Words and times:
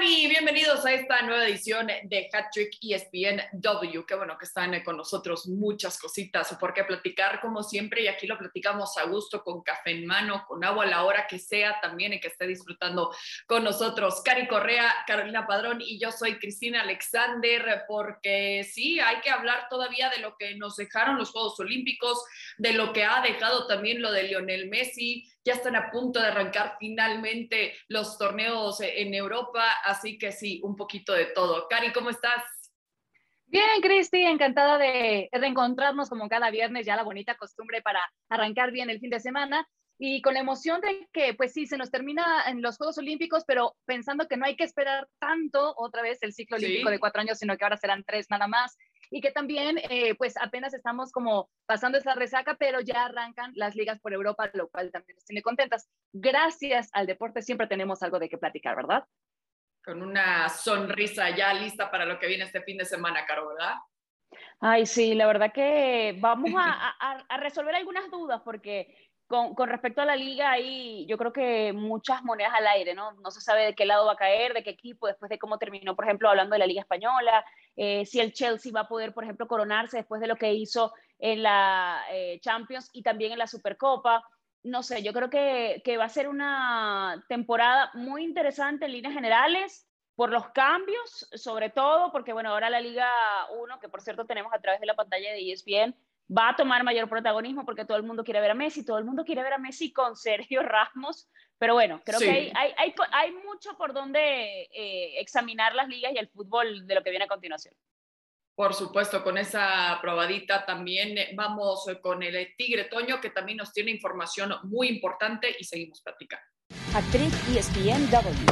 Y 0.00 0.28
bienvenidos 0.28 0.86
a 0.86 0.92
esta 0.92 1.22
nueva 1.22 1.46
edición 1.48 1.88
de 1.88 2.30
Hat 2.32 2.50
Trick 2.52 2.78
ESPN 2.80 3.42
W. 3.52 4.04
Qué 4.06 4.14
bueno 4.14 4.38
que 4.38 4.44
están 4.44 4.80
con 4.84 4.96
nosotros 4.96 5.48
muchas 5.48 5.98
cositas 5.98 6.56
por 6.60 6.72
qué 6.72 6.84
platicar 6.84 7.40
como 7.40 7.64
siempre 7.64 8.02
y 8.02 8.08
aquí 8.08 8.26
lo 8.28 8.38
platicamos 8.38 8.96
a 8.96 9.04
gusto 9.04 9.42
con 9.42 9.62
café 9.62 9.90
en 9.90 10.06
mano, 10.06 10.44
con 10.46 10.64
agua 10.64 10.84
a 10.84 10.86
la 10.86 11.04
hora 11.04 11.26
que 11.26 11.38
sea 11.40 11.80
también 11.80 12.12
y 12.12 12.20
que 12.20 12.28
esté 12.28 12.46
disfrutando 12.46 13.12
con 13.46 13.64
nosotros. 13.64 14.22
Cari 14.24 14.46
Correa, 14.46 14.94
Carolina 15.06 15.46
Padrón 15.46 15.80
y 15.80 15.98
yo 15.98 16.12
soy 16.12 16.38
Cristina 16.38 16.82
Alexander 16.82 17.82
porque 17.88 18.64
sí, 18.70 19.00
hay 19.00 19.20
que 19.20 19.30
hablar 19.30 19.66
todavía 19.68 20.10
de 20.10 20.18
lo 20.18 20.36
que 20.36 20.54
nos 20.54 20.76
dejaron 20.76 21.18
los 21.18 21.30
Juegos 21.30 21.58
Olímpicos, 21.58 22.24
de 22.56 22.72
lo 22.72 22.92
que 22.92 23.04
ha 23.04 23.20
dejado 23.20 23.66
también 23.66 24.00
lo 24.00 24.12
de 24.12 24.24
Lionel 24.24 24.68
Messi, 24.68 25.28
ya 25.48 25.54
están 25.54 25.76
a 25.76 25.90
punto 25.90 26.20
de 26.20 26.26
arrancar 26.26 26.76
finalmente 26.78 27.74
los 27.88 28.18
torneos 28.18 28.82
en 28.82 29.14
Europa, 29.14 29.64
así 29.82 30.18
que 30.18 30.30
sí, 30.30 30.60
un 30.62 30.76
poquito 30.76 31.14
de 31.14 31.24
todo. 31.26 31.66
Cari, 31.68 31.90
¿cómo 31.90 32.10
estás? 32.10 32.44
Bien, 33.46 33.80
Cristi, 33.80 34.20
encantada 34.20 34.76
de 34.76 35.30
reencontrarnos 35.32 36.10
como 36.10 36.28
cada 36.28 36.50
viernes, 36.50 36.84
ya 36.84 36.96
la 36.96 37.02
bonita 37.02 37.34
costumbre 37.36 37.80
para 37.80 38.00
arrancar 38.28 38.72
bien 38.72 38.90
el 38.90 39.00
fin 39.00 39.08
de 39.08 39.20
semana 39.20 39.66
y 39.98 40.20
con 40.20 40.34
la 40.34 40.40
emoción 40.40 40.82
de 40.82 41.08
que, 41.14 41.32
pues 41.32 41.54
sí, 41.54 41.66
se 41.66 41.78
nos 41.78 41.90
termina 41.90 42.44
en 42.46 42.60
los 42.60 42.76
Juegos 42.76 42.98
Olímpicos, 42.98 43.44
pero 43.46 43.74
pensando 43.86 44.28
que 44.28 44.36
no 44.36 44.44
hay 44.44 44.54
que 44.54 44.64
esperar 44.64 45.08
tanto 45.18 45.72
otra 45.78 46.02
vez 46.02 46.18
el 46.20 46.34
ciclo 46.34 46.58
olímpico 46.58 46.90
de 46.90 47.00
cuatro 47.00 47.22
años, 47.22 47.38
sino 47.38 47.56
que 47.56 47.64
ahora 47.64 47.78
serán 47.78 48.04
tres 48.04 48.26
nada 48.28 48.48
más 48.48 48.76
y 49.10 49.20
que 49.20 49.30
también 49.30 49.78
eh, 49.90 50.14
pues 50.16 50.36
apenas 50.36 50.74
estamos 50.74 51.12
como 51.12 51.50
pasando 51.66 51.98
esa 51.98 52.14
resaca, 52.14 52.56
pero 52.58 52.80
ya 52.80 53.06
arrancan 53.06 53.52
las 53.54 53.74
ligas 53.74 54.00
por 54.00 54.12
Europa, 54.12 54.50
lo 54.54 54.68
cual 54.68 54.90
también 54.90 55.16
nos 55.16 55.24
tiene 55.24 55.42
contentas. 55.42 55.88
Gracias 56.12 56.90
al 56.92 57.06
deporte 57.06 57.42
siempre 57.42 57.66
tenemos 57.66 58.02
algo 58.02 58.18
de 58.18 58.28
qué 58.28 58.38
platicar, 58.38 58.76
¿verdad? 58.76 59.04
Con 59.84 60.02
una 60.02 60.48
sonrisa 60.48 61.34
ya 61.36 61.54
lista 61.54 61.90
para 61.90 62.04
lo 62.04 62.18
que 62.18 62.26
viene 62.26 62.44
este 62.44 62.62
fin 62.62 62.76
de 62.76 62.84
semana, 62.84 63.24
Caro, 63.26 63.48
¿verdad? 63.48 63.74
Ay, 64.60 64.84
sí, 64.84 65.14
la 65.14 65.26
verdad 65.26 65.52
que 65.52 66.16
vamos 66.20 66.50
a, 66.56 66.90
a 67.28 67.36
resolver 67.38 67.74
algunas 67.74 68.10
dudas 68.10 68.42
porque 68.44 69.07
con, 69.28 69.68
respecto 69.68 70.00
a 70.00 70.06
la 70.06 70.16
liga, 70.16 70.50
ahí 70.50 71.04
yo 71.06 71.18
creo 71.18 71.34
que 71.34 71.74
muchas 71.74 72.24
monedas 72.24 72.54
al 72.54 72.66
aire, 72.66 72.94
¿no? 72.94 73.12
No 73.12 73.30
se 73.30 73.42
sabe 73.42 73.66
de 73.66 73.74
qué 73.74 73.84
lado 73.84 74.06
va 74.06 74.12
a 74.12 74.16
caer, 74.16 74.54
de 74.54 74.64
qué 74.64 74.70
equipo, 74.70 75.06
después 75.06 75.28
de 75.28 75.38
cómo 75.38 75.58
terminó, 75.58 75.94
por 75.94 76.06
ejemplo, 76.06 76.30
hablando 76.30 76.54
de 76.54 76.60
la 76.60 76.66
Liga 76.66 76.80
Española, 76.80 77.44
eh, 77.76 78.06
si 78.06 78.20
el 78.20 78.32
Chelsea 78.32 78.72
va 78.74 78.80
a 78.80 78.88
poder, 78.88 79.12
por 79.12 79.24
ejemplo, 79.24 79.46
coronarse 79.46 79.98
después 79.98 80.22
de 80.22 80.28
lo 80.28 80.36
que 80.36 80.54
hizo 80.54 80.94
en 81.18 81.42
la 81.42 82.02
eh, 82.10 82.40
Champions 82.40 82.88
y 82.94 83.02
también 83.02 83.32
en 83.32 83.38
la 83.38 83.46
Supercopa. 83.46 84.24
No 84.62 84.82
sé, 84.82 85.02
yo 85.02 85.12
creo 85.12 85.28
que, 85.28 85.82
que 85.84 85.98
va 85.98 86.04
a 86.04 86.08
ser 86.08 86.26
una 86.26 87.22
temporada 87.28 87.90
muy 87.94 88.24
interesante 88.24 88.86
en 88.86 88.92
líneas 88.92 89.12
generales 89.12 89.86
por 90.16 90.30
los 90.30 90.48
cambios, 90.48 91.28
sobre 91.34 91.68
todo 91.68 92.10
porque, 92.12 92.32
bueno, 92.32 92.50
ahora 92.50 92.70
la 92.70 92.80
Liga 92.80 93.08
1, 93.60 93.78
que 93.78 93.90
por 93.90 94.00
cierto 94.00 94.24
tenemos 94.24 94.52
a 94.54 94.60
través 94.60 94.80
de 94.80 94.86
la 94.86 94.96
pantalla 94.96 95.32
de 95.32 95.52
ESPN, 95.52 95.94
va 96.30 96.50
a 96.50 96.56
tomar 96.56 96.84
mayor 96.84 97.08
protagonismo 97.08 97.64
porque 97.64 97.84
todo 97.84 97.96
el 97.96 98.02
mundo 98.02 98.24
quiere 98.24 98.40
ver 98.40 98.50
a 98.50 98.54
Messi, 98.54 98.84
todo 98.84 98.98
el 98.98 99.04
mundo 99.04 99.24
quiere 99.24 99.42
ver 99.42 99.54
a 99.54 99.58
Messi 99.58 99.92
con 99.92 100.16
Sergio 100.16 100.62
Ramos, 100.94 101.28
pero 101.58 101.74
bueno, 101.74 102.00
creo 102.04 102.18
que 102.20 102.52
hay, 102.54 102.72
hay, 102.76 102.94
hay, 103.12 103.32
mucho 103.32 103.76
por 103.76 103.92
donde 103.92 104.68
eh, 104.72 105.20
examinar 105.20 105.74
las 105.74 105.88
ligas 105.88 106.12
y 106.14 106.18
el 106.18 106.28
fútbol 106.28 106.86
de 106.86 106.94
lo 106.94 107.02
que 107.02 107.10
viene 107.10 107.24
a 107.24 107.28
continuación. 107.28 107.74
Por 108.54 108.74
supuesto, 108.74 109.22
con 109.22 109.38
esa 109.38 109.98
probadita 110.02 110.66
también 110.66 111.16
eh, 111.16 111.30
vamos 111.34 111.86
con 112.02 112.22
el 112.22 112.54
Tigre 112.56 112.84
Toño, 112.84 113.20
que 113.20 113.30
también 113.30 113.58
nos 113.58 113.72
tiene 113.72 113.90
información 113.92 114.52
muy 114.64 114.88
importante 114.88 115.54
y 115.58 115.64
seguimos 115.64 116.00
platicando. 116.02 116.44
Actriz 116.94 117.32
ESPNW. 117.56 118.50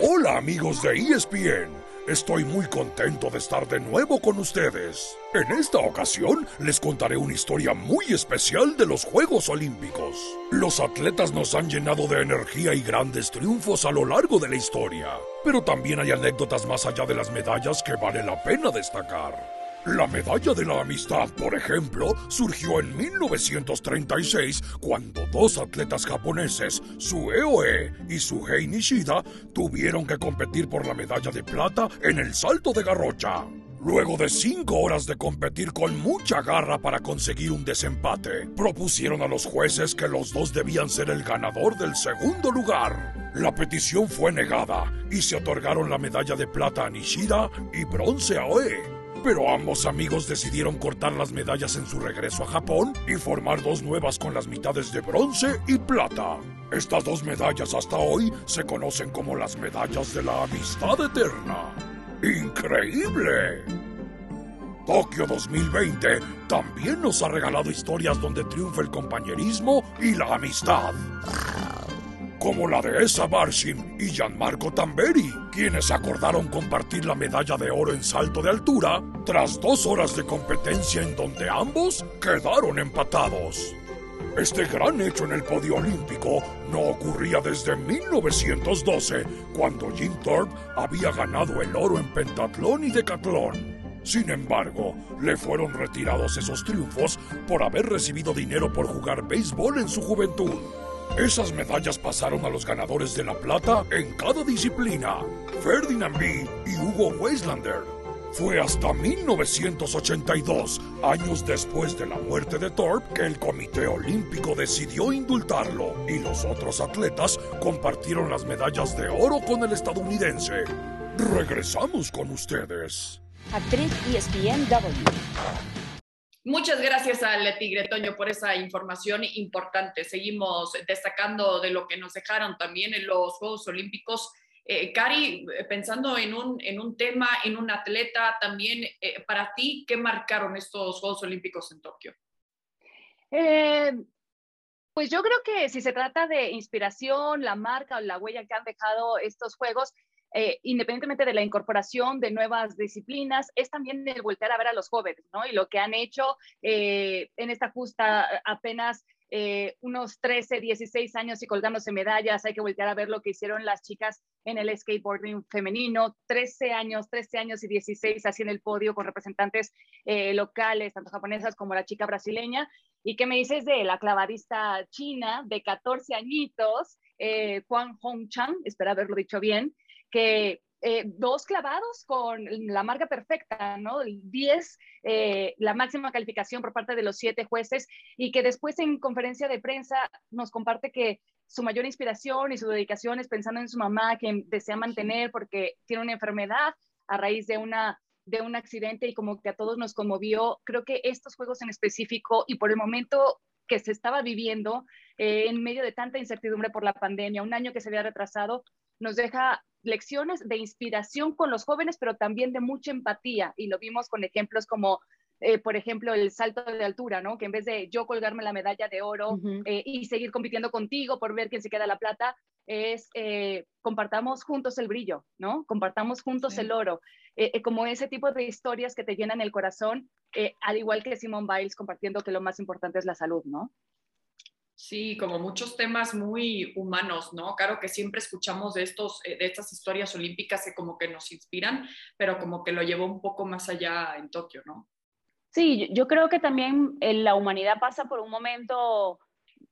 Hola 0.00 0.38
amigos 0.38 0.82
de 0.82 0.92
ESPN. 0.94 1.93
Estoy 2.06 2.44
muy 2.44 2.66
contento 2.66 3.30
de 3.30 3.38
estar 3.38 3.66
de 3.66 3.80
nuevo 3.80 4.20
con 4.20 4.38
ustedes. 4.38 5.16
En 5.32 5.58
esta 5.58 5.78
ocasión 5.78 6.46
les 6.58 6.78
contaré 6.78 7.16
una 7.16 7.32
historia 7.32 7.72
muy 7.72 8.04
especial 8.12 8.76
de 8.76 8.84
los 8.84 9.06
Juegos 9.06 9.48
Olímpicos. 9.48 10.14
Los 10.50 10.80
atletas 10.80 11.32
nos 11.32 11.54
han 11.54 11.70
llenado 11.70 12.06
de 12.06 12.20
energía 12.20 12.74
y 12.74 12.82
grandes 12.82 13.30
triunfos 13.30 13.86
a 13.86 13.90
lo 13.90 14.04
largo 14.04 14.38
de 14.38 14.50
la 14.50 14.56
historia, 14.56 15.16
pero 15.44 15.62
también 15.62 15.98
hay 15.98 16.10
anécdotas 16.10 16.66
más 16.66 16.84
allá 16.84 17.06
de 17.06 17.14
las 17.14 17.30
medallas 17.30 17.82
que 17.82 17.96
vale 17.96 18.22
la 18.22 18.42
pena 18.42 18.70
destacar. 18.70 19.53
La 19.86 20.06
medalla 20.06 20.54
de 20.54 20.64
la 20.64 20.80
amistad, 20.80 21.28
por 21.36 21.54
ejemplo, 21.54 22.14
surgió 22.28 22.80
en 22.80 22.96
1936 22.96 24.62
cuando 24.80 25.26
dos 25.26 25.58
atletas 25.58 26.06
japoneses, 26.06 26.82
Sueoe 26.96 27.92
y 28.08 28.18
Suhei 28.18 28.66
Nishida, 28.66 29.22
tuvieron 29.52 30.06
que 30.06 30.16
competir 30.16 30.70
por 30.70 30.86
la 30.86 30.94
medalla 30.94 31.30
de 31.30 31.44
plata 31.44 31.90
en 32.02 32.18
el 32.18 32.32
salto 32.32 32.72
de 32.72 32.82
garrocha. 32.82 33.44
Luego 33.84 34.16
de 34.16 34.30
cinco 34.30 34.78
horas 34.78 35.04
de 35.04 35.16
competir 35.16 35.74
con 35.74 36.00
mucha 36.00 36.40
garra 36.40 36.78
para 36.78 37.00
conseguir 37.00 37.52
un 37.52 37.66
desempate, 37.66 38.48
propusieron 38.56 39.20
a 39.20 39.28
los 39.28 39.44
jueces 39.44 39.94
que 39.94 40.08
los 40.08 40.32
dos 40.32 40.54
debían 40.54 40.88
ser 40.88 41.10
el 41.10 41.22
ganador 41.22 41.76
del 41.76 41.94
segundo 41.94 42.50
lugar. 42.50 43.30
La 43.34 43.54
petición 43.54 44.08
fue 44.08 44.32
negada 44.32 44.90
y 45.10 45.20
se 45.20 45.36
otorgaron 45.36 45.90
la 45.90 45.98
medalla 45.98 46.36
de 46.36 46.46
plata 46.46 46.86
a 46.86 46.90
Nishida 46.90 47.50
y 47.74 47.84
bronce 47.84 48.38
a 48.38 48.46
Oe. 48.46 48.93
Pero 49.24 49.50
ambos 49.50 49.86
amigos 49.86 50.28
decidieron 50.28 50.76
cortar 50.76 51.12
las 51.12 51.32
medallas 51.32 51.76
en 51.76 51.86
su 51.86 51.98
regreso 51.98 52.44
a 52.44 52.46
Japón 52.46 52.92
y 53.08 53.14
formar 53.14 53.62
dos 53.62 53.82
nuevas 53.82 54.18
con 54.18 54.34
las 54.34 54.46
mitades 54.46 54.92
de 54.92 55.00
bronce 55.00 55.58
y 55.66 55.78
plata. 55.78 56.36
Estas 56.70 57.04
dos 57.04 57.24
medallas 57.24 57.72
hasta 57.72 57.96
hoy 57.96 58.30
se 58.44 58.64
conocen 58.64 59.08
como 59.08 59.34
las 59.34 59.56
medallas 59.56 60.12
de 60.12 60.24
la 60.24 60.42
amistad 60.42 61.00
eterna. 61.00 61.74
¡Increíble! 62.22 63.64
Tokio 64.86 65.26
2020 65.26 66.18
también 66.46 67.00
nos 67.00 67.22
ha 67.22 67.28
regalado 67.30 67.70
historias 67.70 68.20
donde 68.20 68.44
triunfa 68.44 68.82
el 68.82 68.90
compañerismo 68.90 69.82
y 70.02 70.14
la 70.14 70.34
amistad 70.34 70.92
como 72.44 72.68
la 72.68 72.82
de 72.82 73.02
Esa 73.02 73.26
Barshim 73.26 73.78
y 73.98 74.10
Gianmarco 74.10 74.70
Tamberi, 74.70 75.32
quienes 75.50 75.90
acordaron 75.90 76.48
compartir 76.48 77.06
la 77.06 77.14
medalla 77.14 77.56
de 77.56 77.70
oro 77.70 77.94
en 77.94 78.04
salto 78.04 78.42
de 78.42 78.50
altura 78.50 79.02
tras 79.24 79.58
dos 79.58 79.86
horas 79.86 80.14
de 80.14 80.26
competencia 80.26 81.00
en 81.00 81.16
donde 81.16 81.48
ambos 81.48 82.04
quedaron 82.20 82.78
empatados. 82.78 83.74
Este 84.36 84.66
gran 84.66 85.00
hecho 85.00 85.24
en 85.24 85.32
el 85.32 85.42
podio 85.42 85.76
olímpico 85.76 86.42
no 86.70 86.80
ocurría 86.80 87.40
desde 87.40 87.76
1912, 87.76 89.24
cuando 89.54 89.90
Jim 89.92 90.12
Thorpe 90.22 90.54
había 90.76 91.12
ganado 91.12 91.62
el 91.62 91.74
oro 91.74 91.98
en 91.98 92.12
pentatlón 92.12 92.84
y 92.84 92.90
decatlón. 92.90 93.54
Sin 94.02 94.28
embargo, 94.28 94.94
le 95.18 95.34
fueron 95.38 95.72
retirados 95.72 96.36
esos 96.36 96.62
triunfos 96.62 97.18
por 97.48 97.62
haber 97.62 97.86
recibido 97.86 98.34
dinero 98.34 98.70
por 98.70 98.86
jugar 98.86 99.26
béisbol 99.26 99.78
en 99.78 99.88
su 99.88 100.02
juventud. 100.02 100.52
Esas 101.18 101.52
medallas 101.52 101.98
pasaron 101.98 102.44
a 102.44 102.48
los 102.48 102.66
ganadores 102.66 103.14
de 103.14 103.24
la 103.24 103.34
plata 103.34 103.84
en 103.90 104.12
cada 104.14 104.42
disciplina, 104.42 105.18
Ferdinand 105.62 106.18
B. 106.18 106.48
y 106.66 106.76
Hugo 106.76 107.08
Weislander. 107.20 107.82
Fue 108.32 108.60
hasta 108.60 108.92
1982, 108.92 110.80
años 111.04 111.46
después 111.46 111.96
de 111.96 112.06
la 112.06 112.16
muerte 112.16 112.58
de 112.58 112.68
Thorpe, 112.68 113.14
que 113.14 113.26
el 113.26 113.38
Comité 113.38 113.86
Olímpico 113.86 114.56
decidió 114.56 115.12
indultarlo 115.12 115.94
y 116.08 116.18
los 116.18 116.44
otros 116.44 116.80
atletas 116.80 117.38
compartieron 117.60 118.28
las 118.28 118.44
medallas 118.44 118.96
de 118.96 119.08
oro 119.08 119.38
con 119.46 119.62
el 119.62 119.72
estadounidense. 119.72 120.64
Regresamos 121.16 122.10
con 122.10 122.28
ustedes. 122.32 123.20
Actriz 123.52 123.92
ESPNW. 124.12 125.83
Muchas 126.46 126.78
gracias 126.78 127.22
al 127.22 127.56
Tigre 127.56 127.88
Toño 127.88 128.14
por 128.16 128.28
esa 128.28 128.54
información 128.54 129.24
importante. 129.24 130.04
Seguimos 130.04 130.72
destacando 130.86 131.58
de 131.58 131.70
lo 131.70 131.88
que 131.88 131.96
nos 131.96 132.12
dejaron 132.12 132.58
también 132.58 132.92
en 132.92 133.06
los 133.06 133.32
Juegos 133.38 133.66
Olímpicos. 133.66 134.30
Eh, 134.62 134.92
Cari, 134.92 135.46
pensando 135.70 136.18
en 136.18 136.34
un, 136.34 136.60
en 136.60 136.80
un 136.80 136.98
tema, 136.98 137.28
en 137.44 137.56
un 137.56 137.70
atleta 137.70 138.36
también, 138.38 138.84
eh, 139.00 139.22
para 139.26 139.54
ti, 139.56 139.86
¿qué 139.88 139.96
marcaron 139.96 140.54
estos 140.54 141.00
Juegos 141.00 141.22
Olímpicos 141.22 141.72
en 141.72 141.80
Tokio? 141.80 142.14
Eh, 143.30 143.92
pues 144.92 145.08
yo 145.08 145.22
creo 145.22 145.42
que 145.42 145.70
si 145.70 145.80
se 145.80 145.94
trata 145.94 146.26
de 146.26 146.50
inspiración, 146.50 147.42
la 147.42 147.56
marca 147.56 147.96
o 147.96 148.00
la 148.00 148.18
huella 148.18 148.44
que 148.44 148.52
han 148.52 148.64
dejado 148.64 149.16
estos 149.16 149.56
Juegos, 149.56 149.94
eh, 150.36 150.58
independientemente 150.64 151.24
de 151.24 151.32
la 151.32 151.44
incorporación 151.44 152.18
de 152.18 152.32
nuevas 152.32 152.76
disciplinas, 152.76 153.52
es 153.54 153.70
también 153.70 154.06
el 154.08 154.20
volver 154.20 154.50
a 154.50 154.58
ver 154.58 154.66
a 154.66 154.72
los 154.72 154.88
jóvenes, 154.88 155.24
¿no? 155.32 155.46
Y 155.46 155.52
lo 155.52 155.68
que 155.68 155.78
han 155.78 155.94
hecho 155.94 156.36
eh, 156.60 157.30
en 157.36 157.50
esta 157.50 157.70
justa 157.70 158.26
apenas 158.44 159.06
eh, 159.30 159.76
unos 159.80 160.18
13, 160.20 160.60
16 160.60 161.14
años 161.14 161.40
y 161.40 161.46
colgándose 161.46 161.92
medallas. 161.92 162.44
Hay 162.44 162.52
que 162.52 162.60
voltear 162.60 162.88
a 162.88 162.94
ver 162.94 163.08
lo 163.08 163.22
que 163.22 163.30
hicieron 163.30 163.64
las 163.64 163.82
chicas 163.82 164.24
en 164.44 164.58
el 164.58 164.76
skateboarding 164.76 165.44
femenino. 165.44 166.16
13 166.26 166.72
años, 166.72 167.08
13 167.08 167.38
años 167.38 167.62
y 167.62 167.68
16 167.68 168.26
así 168.26 168.42
en 168.42 168.48
el 168.48 168.60
podio 168.60 168.92
con 168.94 169.06
representantes 169.06 169.72
locales, 170.04 170.94
tanto 170.94 171.10
japonesas 171.10 171.54
como 171.54 171.74
la 171.74 171.84
chica 171.84 172.06
brasileña. 172.06 172.68
¿Y 173.06 173.16
qué 173.16 173.26
me 173.26 173.36
dices 173.36 173.64
de 173.64 173.84
la 173.84 173.98
clavadista 173.98 174.86
china 174.90 175.42
de 175.46 175.62
14 175.62 176.14
añitos, 176.14 176.98
eh, 177.18 177.62
Juan 177.68 177.96
Hongchang, 178.00 178.56
espero 178.64 178.90
haberlo 178.90 179.14
dicho 179.14 179.40
bien, 179.40 179.74
que 180.14 180.62
eh, 180.80 181.02
dos 181.06 181.44
clavados 181.44 182.04
con 182.06 182.44
la 182.68 182.84
marca 182.84 183.08
perfecta, 183.08 183.76
¿no? 183.78 183.98
10, 184.04 184.78
eh, 185.02 185.54
la 185.58 185.74
máxima 185.74 186.12
calificación 186.12 186.62
por 186.62 186.72
parte 186.72 186.94
de 186.94 187.02
los 187.02 187.16
siete 187.16 187.44
jueces 187.46 187.88
y 188.16 188.30
que 188.30 188.44
después 188.44 188.78
en 188.78 189.00
conferencia 189.00 189.48
de 189.48 189.58
prensa 189.58 189.96
nos 190.30 190.52
comparte 190.52 190.92
que 190.92 191.20
su 191.48 191.64
mayor 191.64 191.84
inspiración 191.84 192.52
y 192.52 192.58
su 192.58 192.68
dedicación 192.68 193.18
es 193.18 193.26
pensando 193.26 193.60
en 193.60 193.68
su 193.68 193.76
mamá 193.76 194.16
que 194.16 194.44
desea 194.46 194.76
mantener 194.76 195.32
porque 195.32 195.74
tiene 195.84 196.04
una 196.04 196.12
enfermedad 196.12 196.74
a 197.08 197.16
raíz 197.16 197.48
de 197.48 197.58
una 197.58 198.00
de 198.24 198.40
un 198.40 198.54
accidente 198.54 199.08
y 199.08 199.14
como 199.14 199.40
que 199.40 199.48
a 199.48 199.56
todos 199.56 199.76
nos 199.78 199.94
conmovió. 199.94 200.60
Creo 200.62 200.84
que 200.84 201.00
estos 201.02 201.34
juegos 201.34 201.60
en 201.60 201.70
específico 201.70 202.44
y 202.46 202.54
por 202.54 202.70
el 202.70 202.76
momento 202.76 203.40
que 203.66 203.80
se 203.80 203.90
estaba 203.90 204.22
viviendo 204.22 204.84
eh, 205.18 205.46
en 205.48 205.60
medio 205.60 205.82
de 205.82 205.90
tanta 205.90 206.18
incertidumbre 206.18 206.70
por 206.70 206.84
la 206.84 206.92
pandemia, 206.92 207.42
un 207.42 207.52
año 207.52 207.72
que 207.72 207.80
se 207.80 207.88
había 207.88 208.04
retrasado, 208.04 208.62
nos 209.00 209.16
deja 209.16 209.62
lecciones 209.84 210.40
de 210.46 210.56
inspiración 210.56 211.34
con 211.34 211.50
los 211.50 211.64
jóvenes, 211.64 211.96
pero 211.98 212.16
también 212.16 212.52
de 212.52 212.60
mucha 212.60 212.90
empatía. 212.90 213.54
Y 213.56 213.68
lo 213.68 213.78
vimos 213.78 214.08
con 214.08 214.24
ejemplos 214.24 214.66
como, 214.66 215.00
eh, 215.40 215.58
por 215.58 215.76
ejemplo, 215.76 216.14
el 216.14 216.30
salto 216.30 216.64
de 216.64 216.84
altura, 216.84 217.20
¿no? 217.20 217.38
Que 217.38 217.46
en 217.46 217.52
vez 217.52 217.64
de 217.64 217.88
yo 217.88 218.06
colgarme 218.06 218.42
la 218.42 218.52
medalla 218.52 218.88
de 218.88 219.02
oro 219.02 219.38
eh, 219.64 219.82
y 219.84 220.06
seguir 220.06 220.30
compitiendo 220.30 220.70
contigo 220.70 221.18
por 221.18 221.34
ver 221.34 221.48
quién 221.48 221.62
se 221.62 221.70
queda 221.70 221.86
la 221.86 221.98
plata, 221.98 222.36
es 222.66 223.08
eh, 223.14 223.66
compartamos 223.82 224.42
juntos 224.42 224.78
el 224.78 224.88
brillo, 224.88 225.24
¿no? 225.38 225.64
Compartamos 225.66 226.22
juntos 226.22 226.56
el 226.58 226.72
oro. 226.72 227.00
como 227.62 227.86
ese 227.86 228.08
tipo 228.08 228.32
de 228.32 228.44
historias 228.44 228.94
que 228.94 229.04
te 229.04 229.16
llenan 229.16 229.40
el 229.40 229.52
corazón, 229.52 230.08
al 230.60 230.76
igual 230.78 231.02
que 231.02 231.16
Simone 231.16 231.46
Biles 231.48 231.76
compartiendo 231.76 232.22
que 232.22 232.30
lo 232.30 232.40
más 232.40 232.58
importante 232.58 232.98
es 232.98 233.04
la 233.04 233.14
salud, 233.14 233.42
¿no? 233.44 233.70
Sí, 234.76 235.16
como 235.16 235.38
muchos 235.38 235.76
temas 235.76 236.14
muy 236.14 236.72
humanos, 236.76 237.32
¿no? 237.32 237.54
Claro 237.54 237.78
que 237.80 237.88
siempre 237.88 238.18
escuchamos 238.18 238.74
de, 238.74 238.82
estos, 238.82 239.20
eh, 239.24 239.36
de 239.38 239.46
estas 239.46 239.72
historias 239.72 240.14
olímpicas 240.16 240.64
que 240.64 240.74
como 240.74 240.98
que 240.98 241.08
nos 241.08 241.30
inspiran, 241.30 241.88
pero 242.16 242.38
como 242.38 242.64
que 242.64 242.72
lo 242.72 242.82
llevó 242.82 243.06
un 243.06 243.20
poco 243.20 243.46
más 243.46 243.68
allá 243.68 244.16
en 244.16 244.30
Tokio, 244.30 244.62
¿no? 244.66 244.88
Sí, 245.50 245.88
yo 245.92 246.08
creo 246.08 246.28
que 246.28 246.40
también 246.40 246.96
eh, 247.00 247.14
la 247.14 247.36
humanidad 247.36 247.78
pasa 247.78 248.06
por 248.06 248.18
un 248.18 248.30
momento, 248.30 249.20